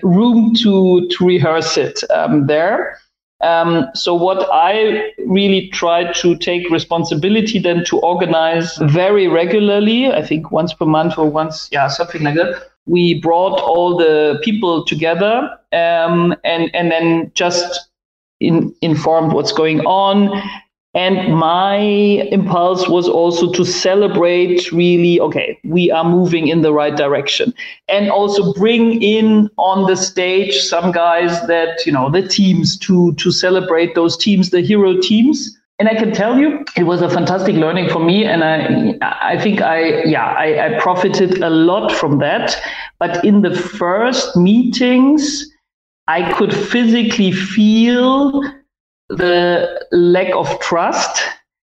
room 0.02 0.54
to, 0.62 1.06
to 1.08 1.26
rehearse 1.26 1.76
it 1.76 2.02
um, 2.10 2.46
there. 2.46 2.98
Um, 3.42 3.88
so 3.94 4.14
what 4.14 4.48
I 4.52 5.10
really 5.26 5.68
tried 5.70 6.14
to 6.16 6.36
take 6.36 6.70
responsibility 6.70 7.58
then 7.58 7.84
to 7.86 7.98
organize 7.98 8.76
very 8.82 9.26
regularly, 9.26 10.12
I 10.12 10.24
think 10.24 10.52
once 10.52 10.72
per 10.72 10.86
month 10.86 11.18
or 11.18 11.28
once, 11.28 11.68
yeah, 11.72 11.88
something 11.88 12.22
like 12.22 12.36
that. 12.36 12.68
We 12.86 13.20
brought 13.20 13.60
all 13.60 13.96
the 13.96 14.40
people 14.42 14.84
together 14.84 15.58
um, 15.72 16.34
and 16.44 16.70
and 16.74 16.90
then 16.90 17.30
just 17.34 17.91
in, 18.42 18.74
informed 18.80 19.32
what's 19.32 19.52
going 19.52 19.80
on. 19.80 20.42
And 20.94 21.34
my 21.34 21.78
impulse 21.78 22.86
was 22.86 23.08
also 23.08 23.50
to 23.52 23.64
celebrate 23.64 24.70
really, 24.72 25.18
okay, 25.20 25.58
we 25.64 25.90
are 25.90 26.04
moving 26.04 26.48
in 26.48 26.60
the 26.60 26.74
right 26.74 26.94
direction. 26.94 27.54
And 27.88 28.10
also 28.10 28.52
bring 28.52 29.02
in 29.02 29.48
on 29.56 29.86
the 29.86 29.96
stage 29.96 30.54
some 30.58 30.92
guys 30.92 31.46
that, 31.46 31.86
you 31.86 31.92
know, 31.92 32.10
the 32.10 32.28
teams 32.28 32.76
to, 32.80 33.14
to 33.14 33.30
celebrate 33.30 33.94
those 33.94 34.18
teams, 34.18 34.50
the 34.50 34.60
hero 34.60 35.00
teams. 35.00 35.58
And 35.78 35.88
I 35.88 35.94
can 35.94 36.12
tell 36.12 36.38
you, 36.38 36.62
it 36.76 36.82
was 36.82 37.00
a 37.00 37.08
fantastic 37.08 37.56
learning 37.56 37.88
for 37.88 37.98
me. 37.98 38.26
And 38.26 38.44
I, 38.44 38.98
I 39.22 39.40
think 39.40 39.62
I, 39.62 40.04
yeah, 40.04 40.26
I, 40.26 40.76
I 40.76 40.78
profited 40.78 41.42
a 41.42 41.48
lot 41.48 41.90
from 41.90 42.18
that. 42.18 42.54
But 42.98 43.24
in 43.24 43.40
the 43.40 43.56
first 43.56 44.36
meetings, 44.36 45.51
I 46.08 46.32
could 46.32 46.52
physically 46.52 47.32
feel 47.32 48.42
the 49.08 49.86
lack 49.92 50.34
of 50.34 50.58
trust 50.60 51.22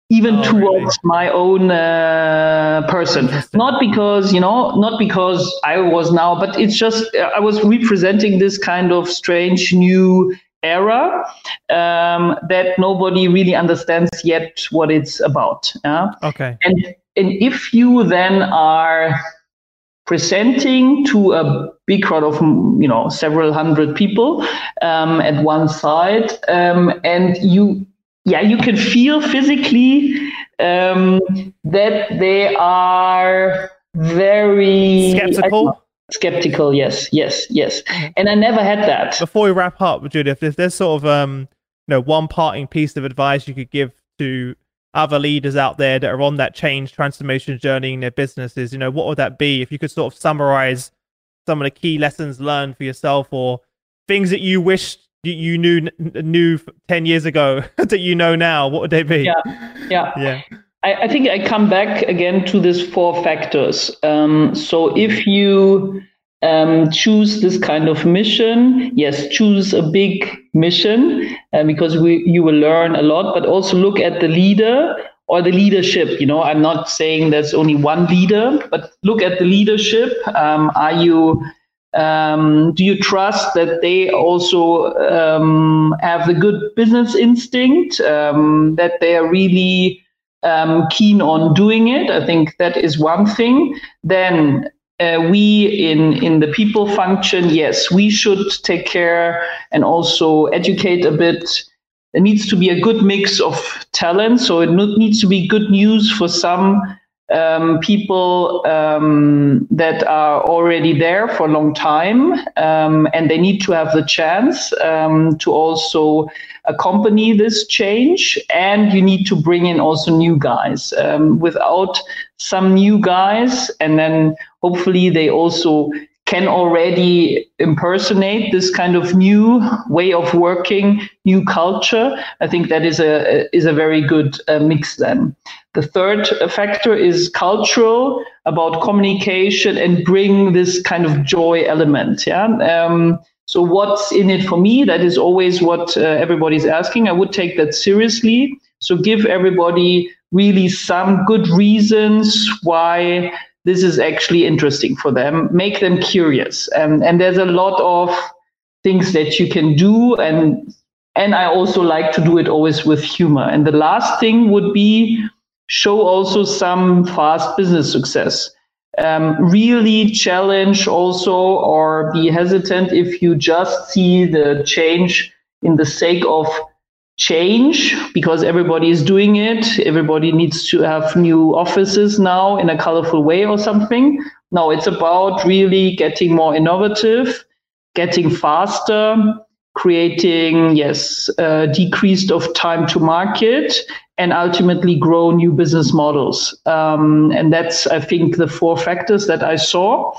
even 0.09 0.37
oh, 0.37 0.43
towards 0.45 0.99
really? 1.03 1.05
my 1.05 1.29
own 1.31 1.71
uh, 1.71 2.87
person 2.89 3.29
not 3.55 3.81
because 3.81 4.33
you 4.33 4.41
know 4.41 4.75
not 4.77 4.99
because 4.99 5.53
i 5.65 5.79
was 5.79 6.13
now 6.13 6.39
but 6.39 6.59
it's 6.59 6.77
just 6.77 7.05
i 7.37 7.41
was 7.41 7.63
representing 7.65 8.39
this 8.39 8.57
kind 8.57 8.93
of 8.93 9.09
strange 9.09 9.73
new 9.73 10.35
era 10.63 11.25
um, 11.71 12.37
that 12.49 12.79
nobody 12.79 13.29
really 13.29 13.55
understands 13.55 14.11
yet 14.25 14.67
what 14.71 14.91
it's 14.91 15.21
about 15.21 15.73
yeah? 15.85 16.13
okay 16.23 16.57
and 16.63 16.95
and 17.17 17.33
if 17.43 17.75
you 17.75 18.05
then 18.05 18.43
are 18.43 19.19
presenting 20.07 21.05
to 21.05 21.33
a 21.33 21.76
big 21.87 22.03
crowd 22.03 22.25
of 22.25 22.35
you 22.81 22.89
know 22.89 23.09
several 23.09 23.53
hundred 23.53 23.95
people 23.97 24.47
um, 24.83 25.21
at 25.21 25.43
one 25.43 25.69
side. 25.69 26.31
Um, 26.49 27.01
and 27.05 27.37
you 27.39 27.87
yeah 28.25 28.41
you 28.41 28.57
can 28.59 28.77
feel 28.77 29.21
physically 29.21 30.15
um, 30.59 31.21
that 31.65 32.19
they 32.19 32.55
are 32.57 33.71
very 33.95 35.13
skeptical? 35.13 35.83
Skeptical 36.13 36.73
yes 36.73 37.09
yes 37.13 37.47
yes. 37.51 37.83
Mm-hmm. 37.83 38.07
and 38.17 38.29
i 38.29 38.35
never 38.35 38.63
had 38.63 38.81
that. 38.81 39.19
Before 39.19 39.45
we 39.45 39.51
wrap 39.51 39.81
up 39.81 40.09
judith 40.09 40.43
if 40.43 40.55
there's 40.57 40.75
sort 40.75 41.03
of 41.03 41.09
um 41.09 41.49
you 41.89 41.93
know 41.93 42.01
one 42.01 42.29
parting 42.29 42.67
piece 42.67 42.97
of 42.97 43.05
advice 43.05 43.49
you 43.49 43.55
could 43.55 43.71
give 43.71 43.91
to 44.19 44.55
other 44.97 45.19
leaders 45.19 45.57
out 45.57 45.79
there 45.79 45.99
that 45.99 46.11
are 46.11 46.23
on 46.23 46.37
that 46.37 46.55
change 46.55 46.93
transformation 46.93 47.59
journey 47.59 47.93
in 47.93 48.01
their 48.01 48.11
businesses, 48.11 48.73
you 48.73 48.79
know, 48.79 48.91
what 48.91 49.07
would 49.07 49.19
that 49.19 49.39
be? 49.39 49.61
If 49.61 49.71
you 49.71 49.79
could 49.79 49.91
sort 49.91 50.13
of 50.13 50.19
summarize 50.19 50.91
some 51.47 51.61
of 51.61 51.67
the 51.67 51.71
key 51.71 51.99
lessons 51.99 52.41
learned 52.41 52.77
for 52.77 52.85
yourself 52.85 53.29
or 53.31 53.61
things 54.09 54.31
that 54.31 54.41
you 54.41 54.61
wished 54.61 55.01
you 55.23 55.59
knew 55.59 55.89
knew 55.99 56.59
10 56.87 57.07
years 57.07 57.25
ago 57.25 57.63
that 57.77 57.99
you 57.99 58.15
know 58.15 58.37
now, 58.37 58.69
what 58.69 58.83
would 58.83 58.91
they 58.91 59.03
be? 59.03 59.25
Yeah. 59.25 59.43
Yeah. 59.89 60.13
yeah. 60.17 60.41
I, 60.85 60.95
I 60.95 61.09
think 61.09 61.29
I 61.29 61.45
come 61.45 61.69
back 61.69 62.03
again 62.03 62.45
to 62.47 62.61
these 62.61 62.89
four 62.93 63.23
factors. 63.25 63.91
Um, 64.05 64.55
so 64.55 64.97
if 64.97 65.27
you 65.27 66.01
um, 66.43 66.91
choose 66.91 67.41
this 67.41 67.59
kind 67.59 67.89
of 67.89 68.05
mission. 68.05 68.91
Yes, 68.95 69.29
choose 69.29 69.73
a 69.73 69.83
big 69.83 70.27
mission 70.55 71.37
uh, 71.53 71.65
because 71.65 71.97
we, 71.97 72.23
you 72.27 72.43
will 72.43 72.55
learn 72.55 72.95
a 72.95 73.03
lot, 73.03 73.35
but 73.35 73.47
also 73.49 73.77
look 73.77 73.99
at 73.99 74.21
the 74.21 74.29
leader. 74.29 74.97
Or 75.29 75.43
the 75.43 75.53
leadership. 75.53 76.21
You 76.21 76.27
know, 76.27 76.43
I'm 76.43 76.63
not 76.63 76.89
saying 76.89 77.31
there's 77.31 77.55
only 77.55 77.75
one 77.75 78.07
leader, 78.07 78.67
but 78.71 78.93
look 79.03 79.23
at 79.23 79.39
the 79.39 79.45
leadership. 79.45 80.13
Um, 80.35 80.71
are 80.75 80.93
you 80.93 81.43
um, 81.97 82.75
do 82.75 82.85
you 82.85 82.99
trust 82.99 83.55
that 83.55 83.81
they 83.81 84.11
also 84.11 84.95
um, 84.97 85.95
have 86.01 86.27
the 86.27 86.35
good 86.35 86.75
business 86.77 87.15
instinct, 87.15 88.01
um, 88.01 88.75
that 88.77 89.01
they 89.01 89.17
are 89.17 89.29
really 89.29 90.03
um, 90.43 90.87
keen 90.91 91.23
on 91.23 91.55
doing 91.55 91.89
it? 91.89 92.11
I 92.11 92.25
think 92.25 92.57
that 92.59 92.77
is 92.77 92.99
one 92.99 93.25
thing. 93.25 93.79
Then 94.05 94.71
uh, 95.01 95.27
we 95.31 95.67
in 95.67 96.23
in 96.23 96.41
the 96.41 96.49
people 96.49 96.89
function, 96.95 97.49
yes, 97.49 97.91
we 97.91 98.11
should 98.11 98.47
take 98.63 98.87
care 98.87 99.43
and 99.73 99.85
also 99.85 100.47
educate 100.47 101.05
a 101.05 101.13
bit. 101.13 101.63
There 102.17 102.23
needs 102.23 102.49
to 102.49 102.57
be 102.57 102.71
a 102.71 102.81
good 102.81 103.03
mix 103.03 103.41
of 103.43 103.55
talent, 103.93 104.41
so 104.41 104.61
it 104.61 104.71
needs 104.71 105.21
to 105.21 105.27
be 105.27 105.47
good 105.47 105.71
news 105.71 106.11
for 106.11 106.29
some 106.29 106.81
um, 107.31 107.79
people 107.81 108.65
um, 108.65 109.69
that 109.71 110.03
are 110.07 110.43
already 110.43 110.99
there 110.99 111.29
for 111.29 111.47
a 111.47 111.53
long 111.53 111.75
time, 111.75 112.33
um, 112.57 113.07
and 113.13 113.31
they 113.31 113.37
need 113.37 113.61
to 113.65 113.73
have 113.73 113.93
the 113.93 114.03
chance 114.03 114.73
um, 114.81 115.37
to 115.41 115.53
also 115.53 116.27
accompany 116.65 117.37
this 117.37 117.67
change. 117.67 118.39
And 118.49 118.95
you 118.95 119.03
need 119.03 119.27
to 119.27 119.37
bring 119.37 119.67
in 119.67 119.79
also 119.79 120.17
new 120.17 120.39
guys. 120.39 120.95
Um, 120.95 121.39
without 121.39 122.01
some 122.39 122.73
new 122.73 122.99
guys, 122.99 123.71
and 123.79 123.99
then 123.99 124.37
hopefully 124.63 125.11
they 125.11 125.29
also 125.29 125.91
can 126.27 126.49
already 126.49 127.49
impersonate 127.61 128.53
this 128.53 128.69
kind 128.75 128.97
of 128.97 129.15
new 129.15 129.63
way 129.89 130.13
of 130.13 130.35
working, 130.35 131.09
new 131.25 131.45
culture. 131.45 132.23
I 132.41 132.49
think 132.49 132.69
that 132.69 132.85
is 132.85 133.01
a 133.01 133.55
is 133.57 133.65
a 133.65 133.73
very 133.73 134.07
good 134.07 134.37
uh, 134.49 134.59
mix. 134.59 134.97
Then 134.97 135.35
the 135.75 135.83
third 135.83 136.27
factor 136.51 136.95
is 136.95 137.29
cultural 137.29 138.25
about 138.45 138.83
communication 138.83 139.79
and 139.79 140.05
bring 140.05 140.53
this 140.53 140.83
kind 140.83 141.07
of 141.07 141.25
joy 141.25 141.63
element. 141.65 142.27
Yeah. 142.27 142.47
Um, 142.59 143.19
so 143.47 143.63
what's 143.63 144.11
in 144.11 144.29
it 144.29 144.45
for 144.45 144.59
me? 144.59 144.83
That 144.83 145.03
is 145.03 145.17
always 145.17 145.63
what 145.63 145.97
uh, 145.97 146.01
everybody's 146.01 146.67
asking. 146.67 147.09
I 147.09 147.13
would 147.13 147.33
take 147.33 147.57
that 147.57 147.75
seriously. 147.75 148.59
So 148.81 148.97
give 148.97 149.25
everybody 149.27 150.11
really 150.33 150.69
some 150.69 151.25
good 151.25 151.47
reasons 151.49 152.49
why 152.65 153.33
this 153.67 153.83
is 153.83 153.99
actually 153.99 154.47
interesting 154.47 154.95
for 154.95 155.11
them, 155.11 155.49
make 155.51 155.81
them 155.81 155.99
curious. 155.99 156.69
And, 156.69 157.05
and 157.05 157.21
there's 157.21 157.37
a 157.37 157.45
lot 157.45 157.81
of 157.81 158.17
things 158.85 159.13
that 159.13 159.41
you 159.41 159.49
can 159.51 159.75
do. 159.75 160.15
And, 160.15 160.73
and 161.17 161.35
I 161.35 161.47
also 161.47 161.83
like 161.83 162.13
to 162.13 162.23
do 162.23 162.39
it 162.39 162.49
always 162.49 162.87
with 162.87 163.03
humor. 163.03 163.43
And 163.43 163.67
the 163.67 163.73
last 163.73 164.21
thing 164.21 164.51
would 164.53 164.73
be 164.73 165.27
show 165.67 166.01
also 166.01 166.45
some 166.45 167.07
fast 167.07 167.57
business 167.57 167.91
success. 167.91 168.51
Um, 168.99 169.51
really 169.51 170.13
challenge 170.13 170.87
also 170.87 171.35
or 171.35 172.13
be 172.13 172.29
hesitant 172.29 172.93
if 172.93 173.21
you 173.21 173.35
just 173.35 173.91
see 173.91 174.27
the 174.27 174.63
change 174.65 175.35
in 175.63 175.75
the 175.75 175.85
sake 175.85 176.25
of 176.29 176.47
change 177.17 177.95
because 178.13 178.43
everybody 178.43 178.91
is 178.91 179.03
doing 179.03 179.37
it. 179.37 179.79
Everybody 179.81 180.33
needs 180.33 180.69
to 180.71 180.81
have 180.81 181.17
new 181.17 181.57
offices 181.57 182.19
now 182.19 182.59
in 182.59 182.69
a 182.69 182.79
colorful 182.79 183.25
way 183.25 183.45
or 183.45 183.59
something. 183.59 184.23
No, 184.53 184.71
it's 184.71 184.87
about 184.87 185.45
really 185.45 185.97
getting 185.97 186.35
more 186.35 186.55
innovative, 186.55 187.45
getting 187.95 188.31
faster, 188.31 189.17
creating, 189.75 190.77
yes, 190.77 191.31
decreased 191.75 192.31
of 192.31 192.53
time 192.55 192.87
to 192.89 192.99
market 192.99 193.75
and 194.19 194.33
ultimately 194.33 194.95
grow 194.95 195.31
new 195.31 195.53
business 195.53 195.93
models. 195.93 196.59
Um, 196.65 197.31
and 197.33 197.53
that's, 197.53 197.87
I 197.87 198.01
think, 198.01 198.37
the 198.37 198.49
four 198.49 198.79
factors 198.79 199.27
that 199.27 199.43
I 199.43 199.57
saw 199.57 200.13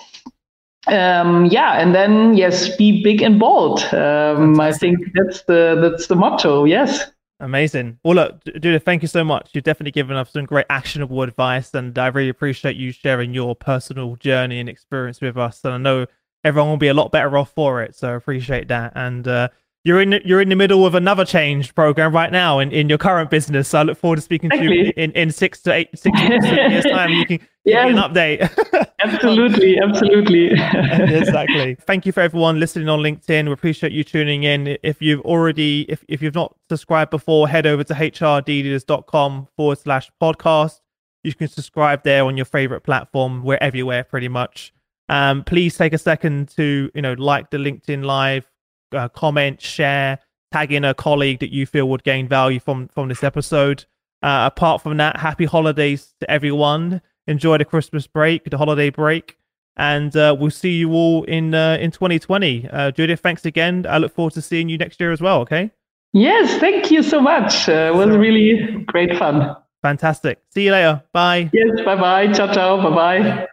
um, 0.87 1.45
yeah, 1.45 1.79
and 1.81 1.93
then 1.93 2.35
yes, 2.35 2.75
be 2.75 3.03
big 3.03 3.21
and 3.21 3.39
bold. 3.39 3.81
Um, 3.93 4.59
I 4.59 4.71
think 4.71 4.99
that's 5.13 5.43
the 5.43 5.77
that's 5.81 6.07
the 6.07 6.15
motto. 6.15 6.65
Yes. 6.65 7.11
Amazing. 7.39 7.99
Well, 8.03 8.15
look, 8.15 8.43
Judith, 8.45 8.83
thank 8.83 9.03
you 9.03 9.07
so 9.07 9.23
much. 9.23 9.51
You've 9.53 9.63
definitely 9.63 9.91
given 9.91 10.17
us 10.17 10.31
some 10.31 10.45
great 10.45 10.65
actionable 10.71 11.21
advice, 11.21 11.73
and 11.73 11.97
I 11.97 12.07
really 12.07 12.29
appreciate 12.29 12.77
you 12.77 12.91
sharing 12.91 13.33
your 13.33 13.55
personal 13.55 14.15
journey 14.15 14.59
and 14.59 14.67
experience 14.67 15.21
with 15.21 15.37
us. 15.37 15.63
And 15.63 15.73
I 15.73 15.77
know 15.77 16.07
everyone 16.43 16.69
will 16.69 16.77
be 16.77 16.87
a 16.87 16.93
lot 16.95 17.11
better 17.11 17.37
off 17.37 17.51
for 17.51 17.83
it. 17.83 17.95
So 17.95 18.09
I 18.11 18.15
appreciate 18.15 18.67
that. 18.69 18.93
And 18.95 19.27
uh, 19.27 19.49
you're 19.87 20.01
in 20.01 20.19
you're 20.25 20.41
in 20.41 20.49
the 20.49 20.55
middle 20.55 20.85
of 20.85 20.95
another 20.95 21.23
change 21.23 21.73
program 21.73 22.13
right 22.13 22.29
now 22.29 22.59
in, 22.59 22.73
in 22.73 22.89
your 22.89 22.97
current 22.97 23.29
business. 23.29 23.69
So 23.69 23.79
I 23.79 23.83
look 23.83 23.97
forward 23.97 24.17
to 24.17 24.21
speaking 24.21 24.49
to 24.49 24.61
you 24.61 24.91
in, 24.97 25.13
in 25.13 25.31
six 25.31 25.61
to 25.61 25.71
eight 25.71 25.87
six 25.97 26.19
years 26.27 26.83
time. 26.83 27.11
You 27.11 27.25
can 27.25 27.37
give 27.65 27.83
me 27.85 27.91
an 27.91 27.95
update. 27.95 28.91
absolutely, 28.99 29.79
absolutely. 29.79 30.47
exactly. 30.51 31.75
Thank 31.75 32.05
you 32.05 32.11
for 32.11 32.19
everyone 32.19 32.59
listening 32.59 32.89
on 32.89 32.99
LinkedIn. 32.99 33.45
We 33.45 33.53
appreciate 33.53 33.93
you 33.93 34.03
tuning 34.03 34.43
in. 34.43 34.77
If 34.83 35.01
you've 35.01 35.21
already 35.21 35.85
if, 35.87 36.03
if 36.09 36.21
you've 36.21 36.35
not 36.35 36.53
subscribed 36.67 37.11
before, 37.11 37.47
head 37.47 37.65
over 37.65 37.85
to 37.85 37.93
hrdleaders.com 37.93 39.47
forward 39.55 39.77
slash 39.77 40.11
podcast. 40.21 40.81
You 41.23 41.33
can 41.33 41.47
subscribe 41.47 42.03
there 42.03 42.25
on 42.25 42.35
your 42.35 42.45
favorite 42.45 42.81
platform. 42.81 43.41
We're 43.41 43.57
everywhere 43.61 44.03
pretty 44.03 44.27
much. 44.27 44.73
Um, 45.07 45.45
please 45.45 45.77
take 45.77 45.93
a 45.93 45.97
second 45.97 46.49
to 46.57 46.91
you 46.93 47.01
know 47.01 47.13
like 47.13 47.51
the 47.51 47.57
LinkedIn 47.57 48.03
live 48.03 48.45
uh, 48.93 49.09
comment, 49.09 49.61
share, 49.61 50.19
tag 50.51 50.71
in 50.71 50.85
a 50.85 50.93
colleague 50.93 51.39
that 51.39 51.51
you 51.51 51.65
feel 51.65 51.89
would 51.89 52.03
gain 52.03 52.27
value 52.27 52.59
from 52.59 52.87
from 52.89 53.07
this 53.09 53.23
episode. 53.23 53.85
Uh, 54.23 54.49
apart 54.51 54.81
from 54.81 54.97
that, 54.97 55.17
happy 55.17 55.45
holidays 55.45 56.13
to 56.19 56.29
everyone. 56.29 57.01
Enjoy 57.27 57.57
the 57.57 57.65
Christmas 57.65 58.07
break, 58.07 58.49
the 58.49 58.57
holiday 58.57 58.89
break, 58.89 59.37
and 59.75 60.15
uh, 60.15 60.35
we'll 60.37 60.49
see 60.49 60.73
you 60.73 60.93
all 60.93 61.23
in 61.25 61.53
uh, 61.53 61.77
in 61.79 61.91
2020. 61.91 62.69
Uh, 62.71 62.91
Judith, 62.91 63.19
thanks 63.19 63.45
again. 63.45 63.85
I 63.87 63.97
look 63.97 64.13
forward 64.13 64.33
to 64.33 64.41
seeing 64.41 64.69
you 64.69 64.77
next 64.77 64.99
year 64.99 65.11
as 65.11 65.21
well. 65.21 65.41
Okay. 65.41 65.71
Yes, 66.13 66.59
thank 66.59 66.89
you 66.89 67.03
so 67.03 67.19
much. 67.19 67.67
Uh, 67.67 67.91
it 67.93 67.95
was 67.95 68.15
really 68.15 68.83
great 68.87 69.17
fun. 69.17 69.55
Fantastic. 69.81 70.41
See 70.53 70.65
you 70.65 70.71
later. 70.71 71.03
Bye. 71.13 71.49
Yes, 71.53 71.81
bye 71.85 71.95
bye. 71.95 72.31
Ciao, 72.33 72.51
ciao. 72.51 72.81
Bye 72.81 72.95
bye. 72.95 73.47